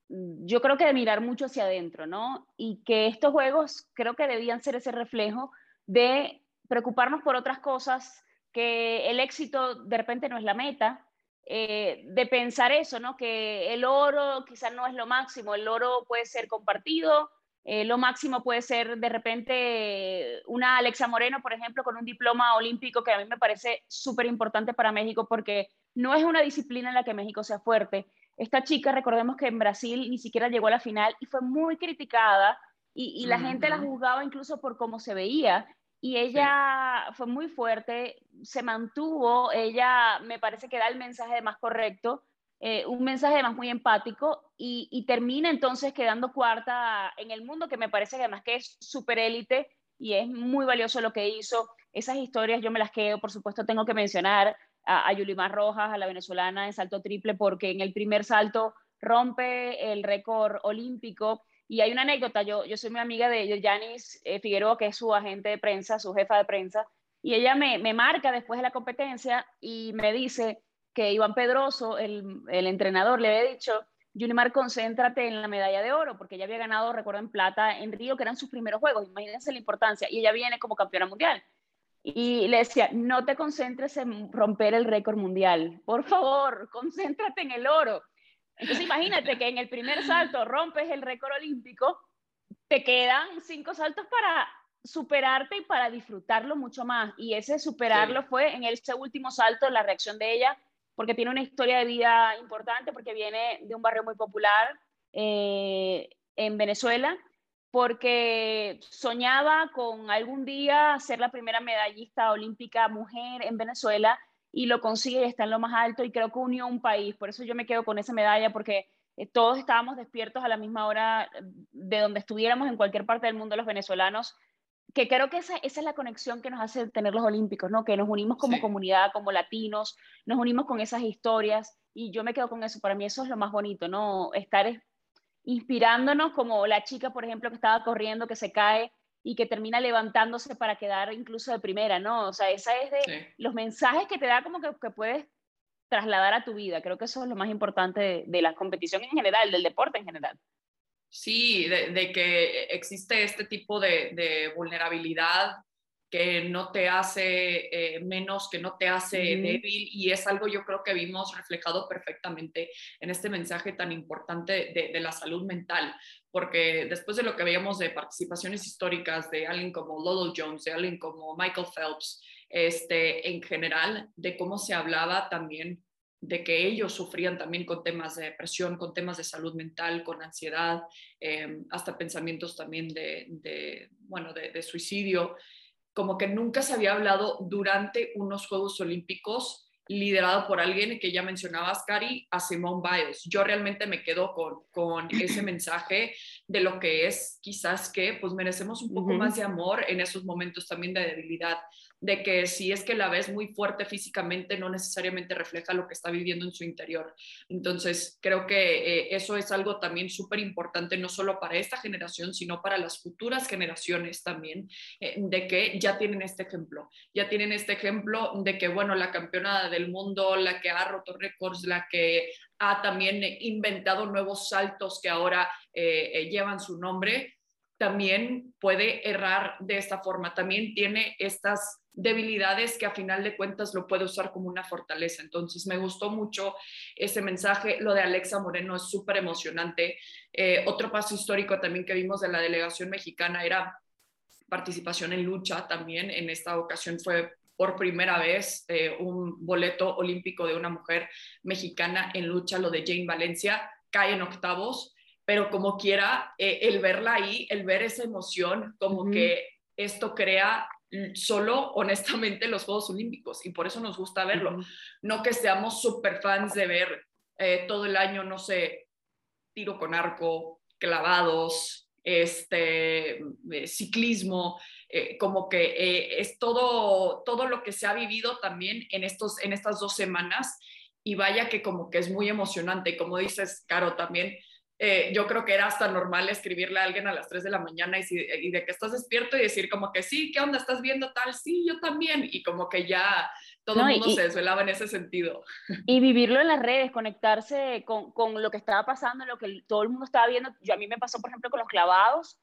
mm, 0.09 0.47
yo 0.47 0.63
creo 0.63 0.77
que 0.77 0.87
de 0.87 0.95
mirar 0.95 1.21
mucho 1.21 1.47
hacia 1.47 1.65
adentro, 1.65 2.07
¿no? 2.07 2.47
Y 2.57 2.85
que 2.85 3.09
estos 3.09 3.33
juegos 3.33 3.89
creo 3.95 4.15
que 4.15 4.29
debían 4.29 4.63
ser 4.63 4.77
ese 4.77 4.93
reflejo 4.93 5.51
de 5.87 6.45
preocuparnos 6.69 7.23
por 7.23 7.35
otras 7.35 7.59
cosas, 7.59 8.25
que 8.53 9.11
el 9.11 9.19
éxito 9.19 9.75
de 9.75 9.97
repente 9.97 10.29
no 10.29 10.39
es 10.39 10.45
la 10.45 10.55
meta, 10.55 11.05
eh, 11.47 12.03
de 12.07 12.27
pensar 12.27 12.73
eso, 12.73 13.01
¿no? 13.01 13.17
Que 13.17 13.75
el 13.75 13.85
oro 13.85 14.45
quizás 14.47 14.73
no 14.73 14.87
es 14.87 14.95
lo 14.95 15.07
máximo, 15.07 15.55
el 15.55 15.67
oro 15.67 16.05
puede 16.07 16.25
ser 16.25 16.47
compartido, 16.47 17.31
eh, 17.65 17.85
lo 17.85 17.99
máximo 17.99 18.43
puede 18.43 18.63
ser 18.63 18.99
de 18.99 19.09
repente 19.09 20.43
una 20.47 20.79
Alexa 20.79 21.07
Moreno, 21.07 21.41
por 21.43 21.53
ejemplo, 21.53 21.85
con 21.85 21.97
un 21.97 22.05
diploma 22.05 22.55
olímpico 22.55 23.05
que 23.05 23.13
a 23.13 23.19
mí 23.19 23.25
me 23.25 23.39
parece 23.39 23.85
súper 23.87 24.27
importante 24.27 24.75
para 24.75 24.93
México 24.93 25.27
porque 25.29 25.69
no 25.95 26.15
es 26.15 26.25
una 26.25 26.43
disciplina 26.43 26.89
en 26.89 26.95
la 26.95 27.05
que 27.05 27.15
México 27.15 27.45
sea 27.45 27.61
fuerte. 27.61 28.07
Esta 28.37 28.65
chica, 28.65 28.93
recordemos 28.93 29.37
que 29.37 29.47
en 29.47 29.59
Brasil 29.59 30.11
ni 30.11 30.19
siquiera 30.19 30.49
llegó 30.49 30.69
a 30.69 30.73
la 30.73 30.81
final 30.81 31.15
y 31.21 31.27
fue 31.27 31.41
muy 31.41 31.77
criticada 31.77 32.59
y, 32.95 33.25
la 33.27 33.39
gente 33.39 33.71
la 33.71 33.79
juzgaba 33.79 34.23
incluso 34.23 34.61
por 34.61 34.77
cómo 34.77 35.01
se 35.01 35.15
veía 35.15 35.67
y 36.05 36.17
ella 36.17 37.13
fue 37.13 37.27
muy 37.27 37.49
fuerte, 37.49 38.17
se 38.43 38.65
mantuvo, 38.65 39.53
ella 39.53 40.19
me 40.19 40.41
parece 40.41 40.69
que 40.69 40.77
da 40.77 40.89
el 40.89 40.99
mensaje 40.99 41.41
más 41.43 41.59
correcto, 41.59 42.25
eh, 42.59 42.85
un 42.87 43.05
mensaje 43.05 43.41
más 43.41 43.55
muy 43.55 43.69
empático 43.69 44.53
y, 44.57 45.05
termina 45.07 45.49
entonces 45.49 45.93
quedando 45.93 46.33
cuarta 46.33 47.13
en 47.17 47.31
el 47.31 47.45
mundo, 47.45 47.69
que 47.69 47.77
me 47.77 47.89
parece 47.89 48.17
que 48.17 48.23
además 48.23 48.43
que 48.43 48.57
es 48.57 48.77
súper 48.81 49.21
élite 49.21 49.69
y 49.97 50.15
es 50.15 50.27
muy 50.27 50.67
valioso 50.67 51.01
lo 51.01 51.13
que 51.13 51.29
hizo. 51.29 51.69
Esas 51.93 52.17
historias 52.17 52.61
yo 52.63 52.73
me 52.73 52.81
las 52.81 52.91
quedo, 52.91 53.21
por 53.21 53.31
supuesto 53.31 53.65
tengo 53.65 53.87
que 53.87 53.95
mencionar 53.95 54.57
a, 54.85 55.07
a 55.07 55.13
Yulimar 55.13 55.53
Rojas, 55.53 55.93
a 55.93 55.99
la 55.99 56.07
venezolana 56.07 56.67
en 56.67 56.73
salto 56.73 57.01
triple, 57.01 57.35
porque 57.35 57.71
en 57.71 57.81
el 57.81 57.93
primer 57.93 58.25
salto 58.25 58.75
rompe 59.01 59.93
el 59.93 60.03
récord 60.03 60.57
olímpico 60.65 61.43
y 61.69 61.81
hay 61.81 61.93
una 61.93 62.03
anécdota, 62.03 62.43
yo, 62.43 62.65
yo 62.65 62.77
soy 62.77 62.91
muy 62.91 63.01
amiga 63.01 63.29
de 63.29 63.61
Yanis 63.61 64.21
eh, 64.25 64.41
Figueroa, 64.41 64.79
que 64.79 64.87
es 64.87 64.97
su 64.97 65.15
agente 65.15 65.49
de 65.49 65.59
prensa, 65.59 65.99
su 65.99 66.13
jefa 66.15 66.37
de 66.37 66.45
prensa, 66.45 66.87
y 67.23 67.35
ella 67.35 67.55
me, 67.55 67.79
me 67.79 67.95
marca 67.95 68.33
después 68.33 68.59
de 68.59 68.63
la 68.63 68.73
competencia 68.73 69.47
y 69.61 69.93
me 69.95 70.13
dice 70.13 70.63
que 70.93 71.13
Iván 71.13 71.35
Pedroso, 71.35 71.99
el, 71.99 72.43
el 72.49 72.67
entrenador, 72.67 73.21
le 73.21 73.29
había 73.29 73.51
dicho, 73.53 73.87
Junimar, 74.15 74.53
concéntrate 74.53 75.27
en 75.27 75.41
la 75.41 75.49
medalla 75.49 75.83
de 75.83 75.93
oro, 75.93 76.19
porque 76.19 76.35
ella 76.35 76.45
había 76.45 76.59
ganado, 76.59 76.93
recuerdo, 76.93 77.21
en 77.21 77.31
plata 77.31 77.79
en 77.79 77.93
Río, 77.93 78.17
que 78.17 78.25
eran 78.25 78.37
sus 78.37 78.51
primeros 78.51 78.81
juegos, 78.81 79.09
imagínense 79.09 79.53
la 79.53 79.59
importancia, 79.59 80.07
y 80.11 80.19
ella 80.19 80.33
viene 80.33 80.59
como 80.59 80.77
campeona 80.77 81.07
mundial. 81.07 81.43
Y 82.03 82.49
le 82.49 82.59
decía, 82.59 82.91
no 82.93 83.25
te 83.25 83.37
concentres 83.37 83.97
en 83.97 84.31
romper 84.31 84.75
el 84.75 84.85
récord 84.85 85.17
mundial, 85.17 85.81
por 85.87 86.05
favor, 86.05 86.69
concéntrate 86.71 87.43
en 87.43 87.53
el 87.53 87.67
oro. 87.67 88.03
Entonces 88.63 88.85
imagínate 88.85 89.37
que 89.37 89.49
en 89.49 89.59
el 89.59 89.69
primer 89.69 90.05
salto 90.05 90.45
rompes 90.45 90.89
el 90.89 91.03
récord 91.03 91.33
olímpico, 91.37 91.99
te 92.69 92.85
quedan 92.85 93.41
cinco 93.41 93.75
saltos 93.75 94.07
para 94.07 94.49
superarte 94.85 95.57
y 95.57 95.61
para 95.63 95.91
disfrutarlo 95.91 96.55
mucho 96.55 96.85
más. 96.85 97.13
Y 97.17 97.35
ese 97.35 97.59
superarlo 97.59 98.23
fue 98.23 98.55
en 98.55 98.63
ese 98.63 98.95
último 98.95 99.33
salto, 99.33 99.69
la 99.69 99.83
reacción 99.83 100.17
de 100.17 100.33
ella, 100.33 100.57
porque 100.95 101.15
tiene 101.15 101.33
una 101.33 101.43
historia 101.43 101.79
de 101.79 101.87
vida 101.87 102.37
importante, 102.39 102.93
porque 102.93 103.15
viene 103.15 103.59
de 103.63 103.75
un 103.75 103.83
barrio 103.83 104.05
muy 104.05 104.15
popular 104.15 104.79
eh, 105.13 106.09
en 106.37 106.57
Venezuela, 106.57 107.19
porque 107.73 108.79
soñaba 108.81 109.73
con 109.75 110.09
algún 110.09 110.45
día 110.45 110.97
ser 111.01 111.19
la 111.19 111.33
primera 111.33 111.59
medallista 111.59 112.31
olímpica 112.31 112.87
mujer 112.87 113.45
en 113.45 113.57
Venezuela 113.57 114.21
y 114.53 114.67
lo 114.67 114.81
consigue 114.81 115.23
y 115.23 115.25
está 115.25 115.45
en 115.45 115.51
lo 115.51 115.59
más 115.59 115.73
alto 115.75 116.05
y 116.05 116.13
creo 116.13 116.31
que 116.31 116.39
unió 116.39 116.67
un 116.67 116.81
país. 116.81 117.17
Por 117.17 117.31
eso 117.31 117.43
yo 117.43 117.55
me 117.55 117.67
quedo 117.67 117.85
con 117.85 117.99
esa 117.99 118.13
medalla 118.13 118.53
porque 118.53 118.87
eh, 119.17 119.27
todos 119.27 119.59
estábamos 119.59 119.97
despiertos 119.97 120.45
a 120.45 120.49
la 120.49 120.59
misma 120.59 120.87
hora 120.87 121.31
de 121.73 121.99
donde 121.99 122.21
estuviéramos 122.21 122.69
en 122.69 122.77
cualquier 122.77 123.07
parte 123.07 123.27
del 123.27 123.37
mundo 123.37 123.57
los 123.57 123.67
venezolanos, 123.67 124.37
que 124.95 125.09
creo 125.09 125.31
que 125.31 125.39
esa, 125.39 125.57
esa 125.57 125.81
es 125.81 125.85
la 125.85 125.95
conexión 125.95 126.43
que 126.43 126.51
nos 126.51 126.61
hace 126.61 126.89
tener 126.91 127.15
los 127.15 127.25
Olímpicos, 127.25 127.71
¿no? 127.71 127.83
Que 127.83 127.97
nos 127.97 128.09
unimos 128.09 128.37
como 128.37 128.61
comunidad, 128.61 129.11
como 129.13 129.33
latinos, 129.33 129.97
nos 130.27 130.39
unimos 130.39 130.67
con 130.67 130.81
esas 130.81 131.01
historias 131.01 131.79
y 131.95 132.11
yo 132.11 132.23
me 132.23 132.35
quedo 132.35 132.51
con 132.51 132.63
eso. 132.63 132.79
Para 132.81 132.95
mí 132.95 133.07
eso 133.07 133.23
es 133.23 133.31
lo 133.31 133.39
más 133.39 133.53
bonito, 133.53 133.89
¿no? 133.89 134.35
Estar 134.35 134.83
inspirándonos 135.45 136.33
como 136.33 136.67
la 136.67 136.85
chica, 136.85 137.11
por 137.11 137.25
ejemplo, 137.25 137.49
que 137.49 137.57
estaba 137.57 137.83
corriendo, 137.85 138.27
que 138.27 138.37
se 138.37 138.53
cae 138.53 138.93
y 139.23 139.37
que 139.37 139.47
termina 139.47 139.81
levantándose 139.81 140.57
para 140.57 140.77
quedar 140.77 141.13
incluso 141.13 141.53
de 141.53 141.61
primera, 141.61 141.99
¿no? 141.99 142.29
O 142.29 142.33
sea, 142.33 142.51
esa 142.51 142.77
es 142.81 142.91
de 142.91 143.35
los 143.39 143.55
mensajes 143.55 144.09
que 144.09 144.19
te 144.19 144.27
da 144.27 144.43
como 144.43 144.61
que, 144.61 144.71
que, 144.81 144.91
puedes 144.91 145.27
trasladar 145.89 146.35
a 146.35 146.45
tu 146.45 146.55
vida. 146.55 146.83
Creo 146.83 146.99
que 146.99 147.05
eso 147.05 147.23
es 147.23 147.29
lo 147.29 147.37
más 147.37 147.49
importante 147.49 148.25
de, 148.27 148.43
la 148.43 148.55
competición 148.55 149.03
en 149.05 149.11
general, 149.11 149.51
del 149.51 149.63
deporte 149.63 149.99
en 149.99 150.07
general. 150.07 150.39
Sí, 151.09 151.69
de, 151.69 152.11
que 152.13 152.65
existe 152.65 153.23
este 153.23 153.45
tipo 153.45 153.79
de, 153.79 154.11
de, 154.15 154.53
vulnerabilidad 154.57 155.57
que 156.13 156.45
no 156.45 156.71
te 156.71 156.91
hace 156.91 157.71
eh, 157.73 158.01
menos, 158.01 158.51
que 158.51 158.59
no 158.59 158.77
te 158.79 158.87
hace 158.87 159.17
débil 159.17 159.89
y 159.91 160.11
es 160.11 160.27
algo 160.27 160.47
yo 160.47 160.63
creo 160.63 160.83
que 160.85 160.93
vimos 160.93 161.35
reflejado 161.35 161.89
perfectamente 161.89 162.69
en 163.01 163.09
este 163.09 163.31
mensaje 163.31 163.73
tan 163.73 163.93
importante 163.93 164.73
de, 164.75 164.91
de, 164.93 165.01
la 165.01 165.11
salud 165.11 165.47
mental, 165.47 165.95
porque 166.31 166.85
después 166.85 167.17
de 167.17 167.23
lo 167.23 167.35
que 167.35 167.45
veíamos 167.45 167.79
de 167.79 167.89
participaciones 167.89 168.67
históricas 168.67 169.31
de 169.31 169.47
alguien 169.47 169.73
como 169.73 170.05
Lolo 170.05 170.35
Jones, 170.37 170.65
de 170.65 170.73
alguien 170.73 170.99
como 170.99 171.35
Michael 171.35 171.69
Phelps, 171.75 172.23
este, 172.51 173.31
en 173.31 173.41
general, 173.43 174.11
de 174.15 174.37
cómo 174.37 174.59
se 174.59 174.75
hablaba 174.75 175.31
también 175.31 175.83
de 176.21 176.45
que 176.45 176.67
ellos 176.67 176.93
sufrían 176.93 177.39
también 177.39 177.65
con 177.65 177.83
temas 177.83 178.17
de 178.17 178.25
depresión, 178.27 178.77
con 178.77 178.93
temas 178.93 179.17
de 179.17 179.25
salud 179.25 179.55
mental, 179.55 180.05
con 180.05 180.23
ansiedad, 180.23 180.83
eh, 181.19 181.63
hasta 181.71 181.97
pensamientos 181.97 182.55
también 182.55 182.89
de, 182.89 183.29
de 183.29 183.89
bueno, 183.99 184.35
de, 184.35 184.51
de 184.51 184.63
suicidio 184.63 185.37
como 185.93 186.17
que 186.19 186.29
nunca 186.29 186.63
se 186.63 186.75
había 186.75 186.93
hablado 186.93 187.39
durante 187.49 188.13
unos 188.17 188.47
Juegos 188.47 188.81
Olímpicos 188.81 189.69
liderado 189.89 190.47
por 190.47 190.61
alguien 190.61 190.99
que 190.99 191.13
ya 191.13 191.23
mencionabas, 191.23 191.85
Cari, 191.87 192.27
a 192.31 192.41
Simone 192.41 192.83
Biles. 192.89 193.23
Yo 193.25 193.45
realmente 193.45 193.87
me 193.87 194.03
quedo 194.03 194.33
con, 194.33 194.61
con 194.71 195.09
ese 195.11 195.43
mensaje 195.43 196.15
de 196.47 196.61
lo 196.61 196.79
que 196.79 197.07
es 197.07 197.39
quizás 197.43 197.91
que 197.91 198.15
pues 198.15 198.33
merecemos 198.33 198.83
un 198.83 198.95
poco 198.95 199.13
más 199.15 199.37
de 199.37 199.43
amor 199.43 199.85
en 199.89 200.01
esos 200.01 200.25
momentos 200.25 200.67
también 200.67 200.95
de 200.95 201.01
debilidad, 201.01 201.59
de 202.03 202.25
que 202.25 202.49
si 202.49 202.73
es 202.73 202.83
que 202.83 202.95
la 202.95 203.09
ves 203.09 203.29
muy 203.29 203.55
fuerte 203.55 203.85
físicamente, 203.85 204.59
no 204.59 204.69
necesariamente 204.69 205.37
refleja 205.37 205.73
lo 205.73 205.87
que 205.87 205.95
está 205.95 206.11
viviendo 206.11 206.45
en 206.45 206.53
su 206.53 206.65
interior. 206.65 207.15
Entonces, 207.49 208.19
creo 208.21 208.45
que 208.45 208.57
eh, 208.57 209.15
eso 209.15 209.37
es 209.37 209.53
algo 209.53 209.79
también 209.79 210.11
súper 210.11 210.41
importante, 210.41 210.97
no 210.97 211.09
solo 211.09 211.39
para 211.39 211.57
esta 211.57 211.77
generación, 211.77 212.35
sino 212.35 212.61
para 212.61 212.77
las 212.77 213.01
futuras 213.01 213.47
generaciones 213.47 214.25
también, 214.25 214.69
eh, 214.99 215.15
de 215.17 215.47
que 215.47 215.79
ya 215.79 215.97
tienen 215.97 216.23
este 216.23 216.43
ejemplo, 216.43 216.91
ya 217.15 217.29
tienen 217.29 217.53
este 217.53 217.75
ejemplo 217.75 218.33
de 218.43 218.59
que, 218.59 218.67
bueno, 218.67 218.97
la 218.97 219.13
campeona 219.13 219.71
del 219.71 219.89
mundo, 219.89 220.35
la 220.35 220.61
que 220.61 220.71
ha 220.71 220.85
roto 220.89 221.17
récords, 221.17 221.63
la 221.67 221.87
que 221.89 222.33
ha 222.59 222.83
también 222.83 223.23
inventado 223.23 224.07
nuevos 224.07 224.49
saltos 224.49 224.99
que 225.01 225.09
ahora 225.09 225.49
eh, 225.73 226.29
llevan 226.33 226.59
su 226.59 226.81
nombre, 226.81 227.37
también 227.79 228.55
puede 228.61 229.09
errar 229.09 229.57
de 229.61 229.77
esta 229.77 230.03
forma, 230.03 230.35
también 230.35 230.75
tiene 230.75 231.17
estas 231.19 231.82
debilidades 231.93 232.79
que 232.79 232.87
a 232.87 232.95
final 232.95 233.23
de 233.23 233.37
cuentas 233.37 233.75
lo 233.75 233.87
puede 233.87 234.05
usar 234.05 234.33
como 234.33 234.49
una 234.49 234.65
fortaleza. 234.65 235.23
Entonces 235.23 235.67
me 235.67 235.77
gustó 235.77 236.11
mucho 236.11 236.55
ese 236.97 237.21
mensaje. 237.21 237.79
Lo 237.81 237.95
de 237.95 238.01
Alexa 238.01 238.41
Moreno 238.41 238.77
es 238.77 238.89
súper 238.89 239.19
emocionante. 239.19 239.99
Eh, 240.33 240.65
otro 240.67 240.91
paso 240.91 241.15
histórico 241.15 241.61
también 241.61 241.85
que 241.85 241.95
vimos 241.95 242.21
de 242.21 242.29
la 242.29 242.41
delegación 242.41 242.91
mexicana 242.91 243.45
era 243.45 243.79
participación 244.49 245.13
en 245.13 245.25
lucha 245.25 245.67
también. 245.69 246.11
En 246.11 246.31
esta 246.31 246.59
ocasión 246.59 246.99
fue 247.01 247.33
por 247.57 247.77
primera 247.77 248.19
vez 248.19 248.65
eh, 248.69 248.97
un 248.99 249.45
boleto 249.45 249.97
olímpico 249.97 250.47
de 250.47 250.57
una 250.57 250.69
mujer 250.69 251.09
mexicana 251.43 252.11
en 252.15 252.27
lucha, 252.27 252.59
lo 252.59 252.71
de 252.71 252.85
Jane 252.87 253.07
Valencia, 253.07 253.71
cae 253.91 254.15
en 254.15 254.23
octavos, 254.23 254.95
pero 255.25 255.51
como 255.51 255.77
quiera, 255.77 256.35
eh, 256.39 256.61
el 256.63 256.81
verla 256.81 257.15
ahí, 257.15 257.47
el 257.51 257.65
ver 257.65 257.83
esa 257.83 258.03
emoción, 258.03 258.75
como 258.79 259.11
que 259.11 259.47
esto 259.77 260.15
crea 260.15 260.67
solo, 261.15 261.73
honestamente, 261.73 262.49
los 262.49 262.65
Juegos 262.65 262.91
Olímpicos 262.91 263.45
y 263.47 263.51
por 263.51 263.67
eso 263.67 263.81
nos 263.81 263.97
gusta 263.97 264.25
verlo. 264.25 264.59
No 265.03 265.23
que 265.23 265.33
seamos 265.33 265.81
súper 265.81 266.21
fans 266.21 266.55
de 266.55 266.67
ver 266.67 267.07
eh, 267.39 267.65
todo 267.67 267.87
el 267.87 267.97
año, 267.97 268.25
no 268.25 268.39
sé, 268.39 268.89
tiro 269.55 269.79
con 269.79 269.95
arco, 269.95 270.61
clavados, 270.79 271.91
este, 272.05 273.19
eh, 273.19 273.67
ciclismo, 273.67 274.61
eh, 274.89 275.17
como 275.17 275.49
que 275.49 276.21
es 276.21 276.39
todo, 276.39 277.23
todo 277.25 277.47
lo 277.47 277.63
que 277.63 277.73
se 277.73 277.87
ha 277.87 277.95
vivido 277.95 278.39
también 278.39 278.87
en, 278.91 279.05
estos, 279.05 279.43
en 279.43 279.53
estas 279.53 279.81
dos 279.81 279.97
semanas. 279.97 280.59
Y 281.05 281.15
vaya 281.15 281.49
que 281.49 281.63
como 281.63 281.91
que 281.91 281.99
es 281.99 282.11
muy 282.11 282.29
emocionante, 282.29 282.97
como 282.97 283.19
dices, 283.19 283.65
Caro, 283.67 283.97
también 283.97 284.37
eh, 284.85 285.13
yo 285.15 285.29
creo 285.29 285.45
que 285.45 285.55
era 285.55 285.67
hasta 285.67 285.87
normal 285.87 286.29
escribirle 286.29 286.81
a 286.81 286.83
alguien 286.83 287.07
a 287.07 287.13
las 287.13 287.29
3 287.29 287.45
de 287.45 287.51
la 287.51 287.61
mañana 287.61 287.99
y, 288.01 288.51
de 288.51 288.65
que 288.65 288.73
estás 288.73 288.91
despierto 288.91 289.37
y 289.37 289.43
decir 289.43 289.69
como 289.71 289.93
que 289.93 290.03
sí, 290.03 290.33
¿qué 290.33 290.41
onda? 290.41 290.59
¿Estás 290.59 290.83
viendo 290.83 291.13
tal? 291.13 291.33
Sí, 291.35 291.65
yo 291.65 291.79
también. 291.79 292.29
Y 292.29 292.43
como 292.43 292.69
que 292.69 292.85
ya 292.85 293.31
todo 293.63 293.87
el 293.87 294.01
mundo 294.01 294.11
se 294.11 294.23
desvelaba 294.23 294.63
en 294.63 294.71
ese 294.71 294.89
sentido. 294.89 295.45
Y 295.87 296.01
vivirlo 296.01 296.41
en 296.41 296.49
las 296.49 296.61
redes, 296.61 296.91
conectarse 296.91 297.85
con, 297.87 298.11
con, 298.11 298.43
lo 298.43 298.51
que 298.51 298.57
estaba 298.57 298.85
pasando, 298.85 299.25
lo 299.25 299.39
que 299.39 299.63
todo 299.69 299.85
el 299.85 299.89
mundo 299.89 300.05
estaba 300.05 300.27
viendo. 300.27 300.51
Yo 300.63 300.75
a 300.75 300.77
mí 300.77 300.89
me 300.89 300.99
pasó, 300.99 301.21
por 301.21 301.31
ejemplo, 301.31 301.49
con 301.49 301.61
los 301.61 301.69
clavados, 301.69 302.41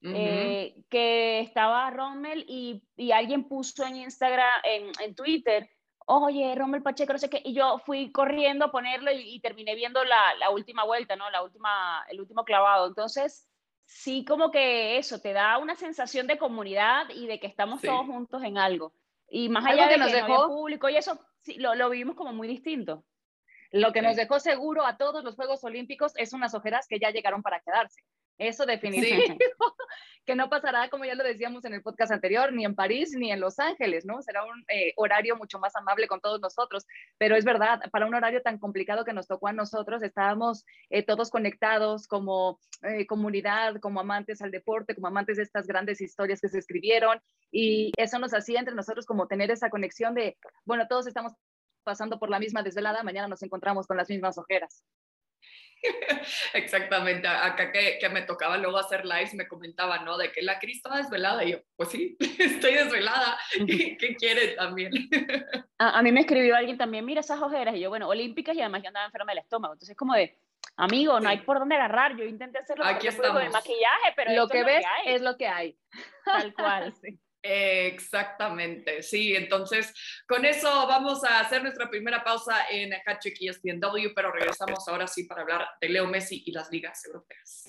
eh, 0.00 0.74
que 0.88 1.40
estaba 1.40 1.90
Rommel 1.90 2.46
y, 2.48 2.82
y, 2.96 3.12
alguien 3.12 3.46
puso 3.46 3.84
en 3.84 3.96
Instagram, 3.96 4.62
en, 4.64 4.92
en 4.98 5.14
Twitter, 5.14 5.68
oye, 6.06 6.54
Rommel 6.54 6.82
Pacheco, 6.82 7.12
no 7.12 7.18
sé 7.18 7.30
qué, 7.30 7.40
y 7.44 7.54
yo 7.54 7.78
fui 7.78 8.12
corriendo 8.12 8.66
a 8.66 8.70
ponerlo 8.70 9.10
y, 9.12 9.40
terminé 9.40 9.74
viendo 9.74 10.04
la, 10.04 10.34
la, 10.38 10.50
última 10.50 10.84
vuelta, 10.84 11.16
¿no? 11.16 11.30
La 11.30 11.42
última, 11.42 12.04
el 12.08 12.20
último 12.20 12.44
clavado. 12.44 12.86
Entonces, 12.86 13.48
sí 13.84 14.24
como 14.24 14.50
que 14.50 14.98
eso, 14.98 15.20
te 15.20 15.32
da 15.32 15.58
una 15.58 15.74
sensación 15.74 16.26
de 16.26 16.38
comunidad 16.38 17.08
y 17.10 17.26
de 17.26 17.38
que 17.38 17.46
estamos 17.46 17.80
todos 17.80 18.06
juntos 18.06 18.42
en 18.42 18.58
algo. 18.58 18.92
Y 19.28 19.48
más 19.48 19.64
allá 19.64 19.86
de 19.86 19.94
que 19.94 20.00
nos 20.00 20.12
dejó 20.12 20.48
público 20.48 20.88
y 20.88 20.96
eso, 20.96 21.18
sí, 21.40 21.54
lo, 21.54 21.74
lo 21.74 21.90
vivimos 21.90 22.16
como 22.16 22.32
muy 22.32 22.48
distinto. 22.48 23.04
Lo 23.70 23.92
que 23.92 24.02
nos 24.02 24.16
dejó 24.16 24.38
seguro 24.38 24.84
a 24.84 24.98
todos 24.98 25.24
los 25.24 25.34
Juegos 25.34 25.64
Olímpicos 25.64 26.12
es 26.16 26.34
unas 26.34 26.54
ojeras 26.54 26.86
que 26.86 26.98
ya 26.98 27.10
llegaron 27.10 27.42
para 27.42 27.60
quedarse. 27.60 28.02
Eso 28.38 28.66
definitivamente. 28.66 29.38
que 30.24 30.36
no 30.36 30.48
pasará, 30.48 30.88
como 30.88 31.04
ya 31.04 31.14
lo 31.14 31.24
decíamos 31.24 31.64
en 31.64 31.74
el 31.74 31.82
podcast 31.82 32.12
anterior, 32.12 32.52
ni 32.52 32.64
en 32.64 32.74
París 32.74 33.12
ni 33.16 33.32
en 33.32 33.40
Los 33.40 33.58
Ángeles, 33.58 34.04
¿no? 34.04 34.22
Será 34.22 34.44
un 34.44 34.64
eh, 34.68 34.92
horario 34.96 35.36
mucho 35.36 35.58
más 35.58 35.74
amable 35.74 36.06
con 36.06 36.20
todos 36.20 36.40
nosotros. 36.40 36.86
Pero 37.18 37.36
es 37.36 37.44
verdad, 37.44 37.80
para 37.90 38.06
un 38.06 38.14
horario 38.14 38.40
tan 38.42 38.58
complicado 38.58 39.04
que 39.04 39.12
nos 39.12 39.26
tocó 39.26 39.48
a 39.48 39.52
nosotros, 39.52 40.02
estábamos 40.02 40.64
eh, 40.90 41.02
todos 41.02 41.30
conectados 41.30 42.06
como 42.06 42.60
eh, 42.82 43.06
comunidad, 43.06 43.76
como 43.80 44.00
amantes 44.00 44.42
al 44.42 44.50
deporte, 44.50 44.94
como 44.94 45.08
amantes 45.08 45.36
de 45.38 45.42
estas 45.42 45.66
grandes 45.66 46.00
historias 46.00 46.40
que 46.40 46.48
se 46.48 46.58
escribieron. 46.58 47.20
Y 47.50 47.92
eso 47.96 48.18
nos 48.18 48.32
hacía 48.32 48.60
entre 48.60 48.74
nosotros 48.74 49.06
como 49.06 49.26
tener 49.26 49.50
esa 49.50 49.70
conexión 49.70 50.14
de, 50.14 50.38
bueno, 50.64 50.86
todos 50.88 51.06
estamos 51.06 51.32
pasando 51.82 52.18
por 52.18 52.30
la 52.30 52.38
misma 52.38 52.62
desvelada, 52.62 53.02
mañana 53.02 53.26
nos 53.26 53.42
encontramos 53.42 53.86
con 53.86 53.96
las 53.96 54.08
mismas 54.08 54.38
ojeras. 54.38 54.84
Exactamente, 56.54 57.26
acá 57.26 57.72
que, 57.72 57.98
que, 58.00 58.08
me 58.08 58.22
tocaba 58.22 58.56
luego 58.56 58.78
hacer 58.78 59.04
lives 59.04 59.34
me 59.34 59.48
comentaban, 59.48 60.04
¿no? 60.04 60.16
De 60.16 60.30
que 60.30 60.42
la 60.42 60.58
Cris 60.58 60.76
estaba 60.76 60.98
desvelada 60.98 61.44
y 61.44 61.52
yo, 61.52 61.58
pues 61.76 61.90
sí, 61.90 62.16
estoy 62.38 62.74
desvelada, 62.74 63.38
¿qué 63.66 64.16
quiere 64.18 64.48
también? 64.48 64.92
a, 65.78 65.98
a, 65.98 66.02
mí 66.02 66.12
me 66.12 66.20
escribió 66.20 66.56
alguien 66.56 66.78
también, 66.78 67.04
mira 67.04 67.20
esas 67.20 67.40
ojeras, 67.40 67.74
y 67.74 67.80
yo, 67.80 67.88
bueno, 67.88 68.08
olímpicas 68.08 68.56
y 68.56 68.60
además 68.60 68.82
yo 68.82 68.88
andaba 68.88 69.06
enferma 69.06 69.32
del 69.32 69.42
estómago, 69.42 69.74
entonces 69.74 69.96
como 69.96 70.14
de, 70.14 70.38
amigo, 70.76 71.20
no 71.20 71.28
hay 71.28 71.38
por 71.38 71.58
dónde 71.58 71.74
agarrar, 71.74 72.16
yo 72.16 72.24
intenté 72.24 72.58
hacerlo 72.58 72.84
Aquí 72.84 73.08
con 73.08 73.42
el 73.42 73.50
maquillaje, 73.50 74.12
pero 74.16 74.32
lo 74.32 74.48
que 74.48 74.64
ves 74.64 74.84
es 75.06 75.22
lo 75.22 75.36
que 75.36 75.48
hay. 75.48 75.76
Tal 76.24 76.54
cual, 76.54 76.94
sí. 76.94 77.18
Exactamente, 77.42 79.02
sí. 79.02 79.34
Entonces, 79.34 79.92
con 80.28 80.44
eso 80.44 80.68
vamos 80.86 81.24
a 81.24 81.40
hacer 81.40 81.62
nuestra 81.62 81.90
primera 81.90 82.22
pausa 82.22 82.66
en 82.70 82.92
Hattrick 83.04 83.36
ESPNW, 83.40 84.12
pero 84.14 84.30
regresamos 84.30 84.86
ahora 84.88 85.06
sí 85.06 85.24
para 85.24 85.42
hablar 85.42 85.66
de 85.80 85.88
Leo 85.88 86.06
Messi 86.06 86.42
y 86.46 86.52
las 86.52 86.70
ligas 86.70 87.04
europeas. 87.04 87.68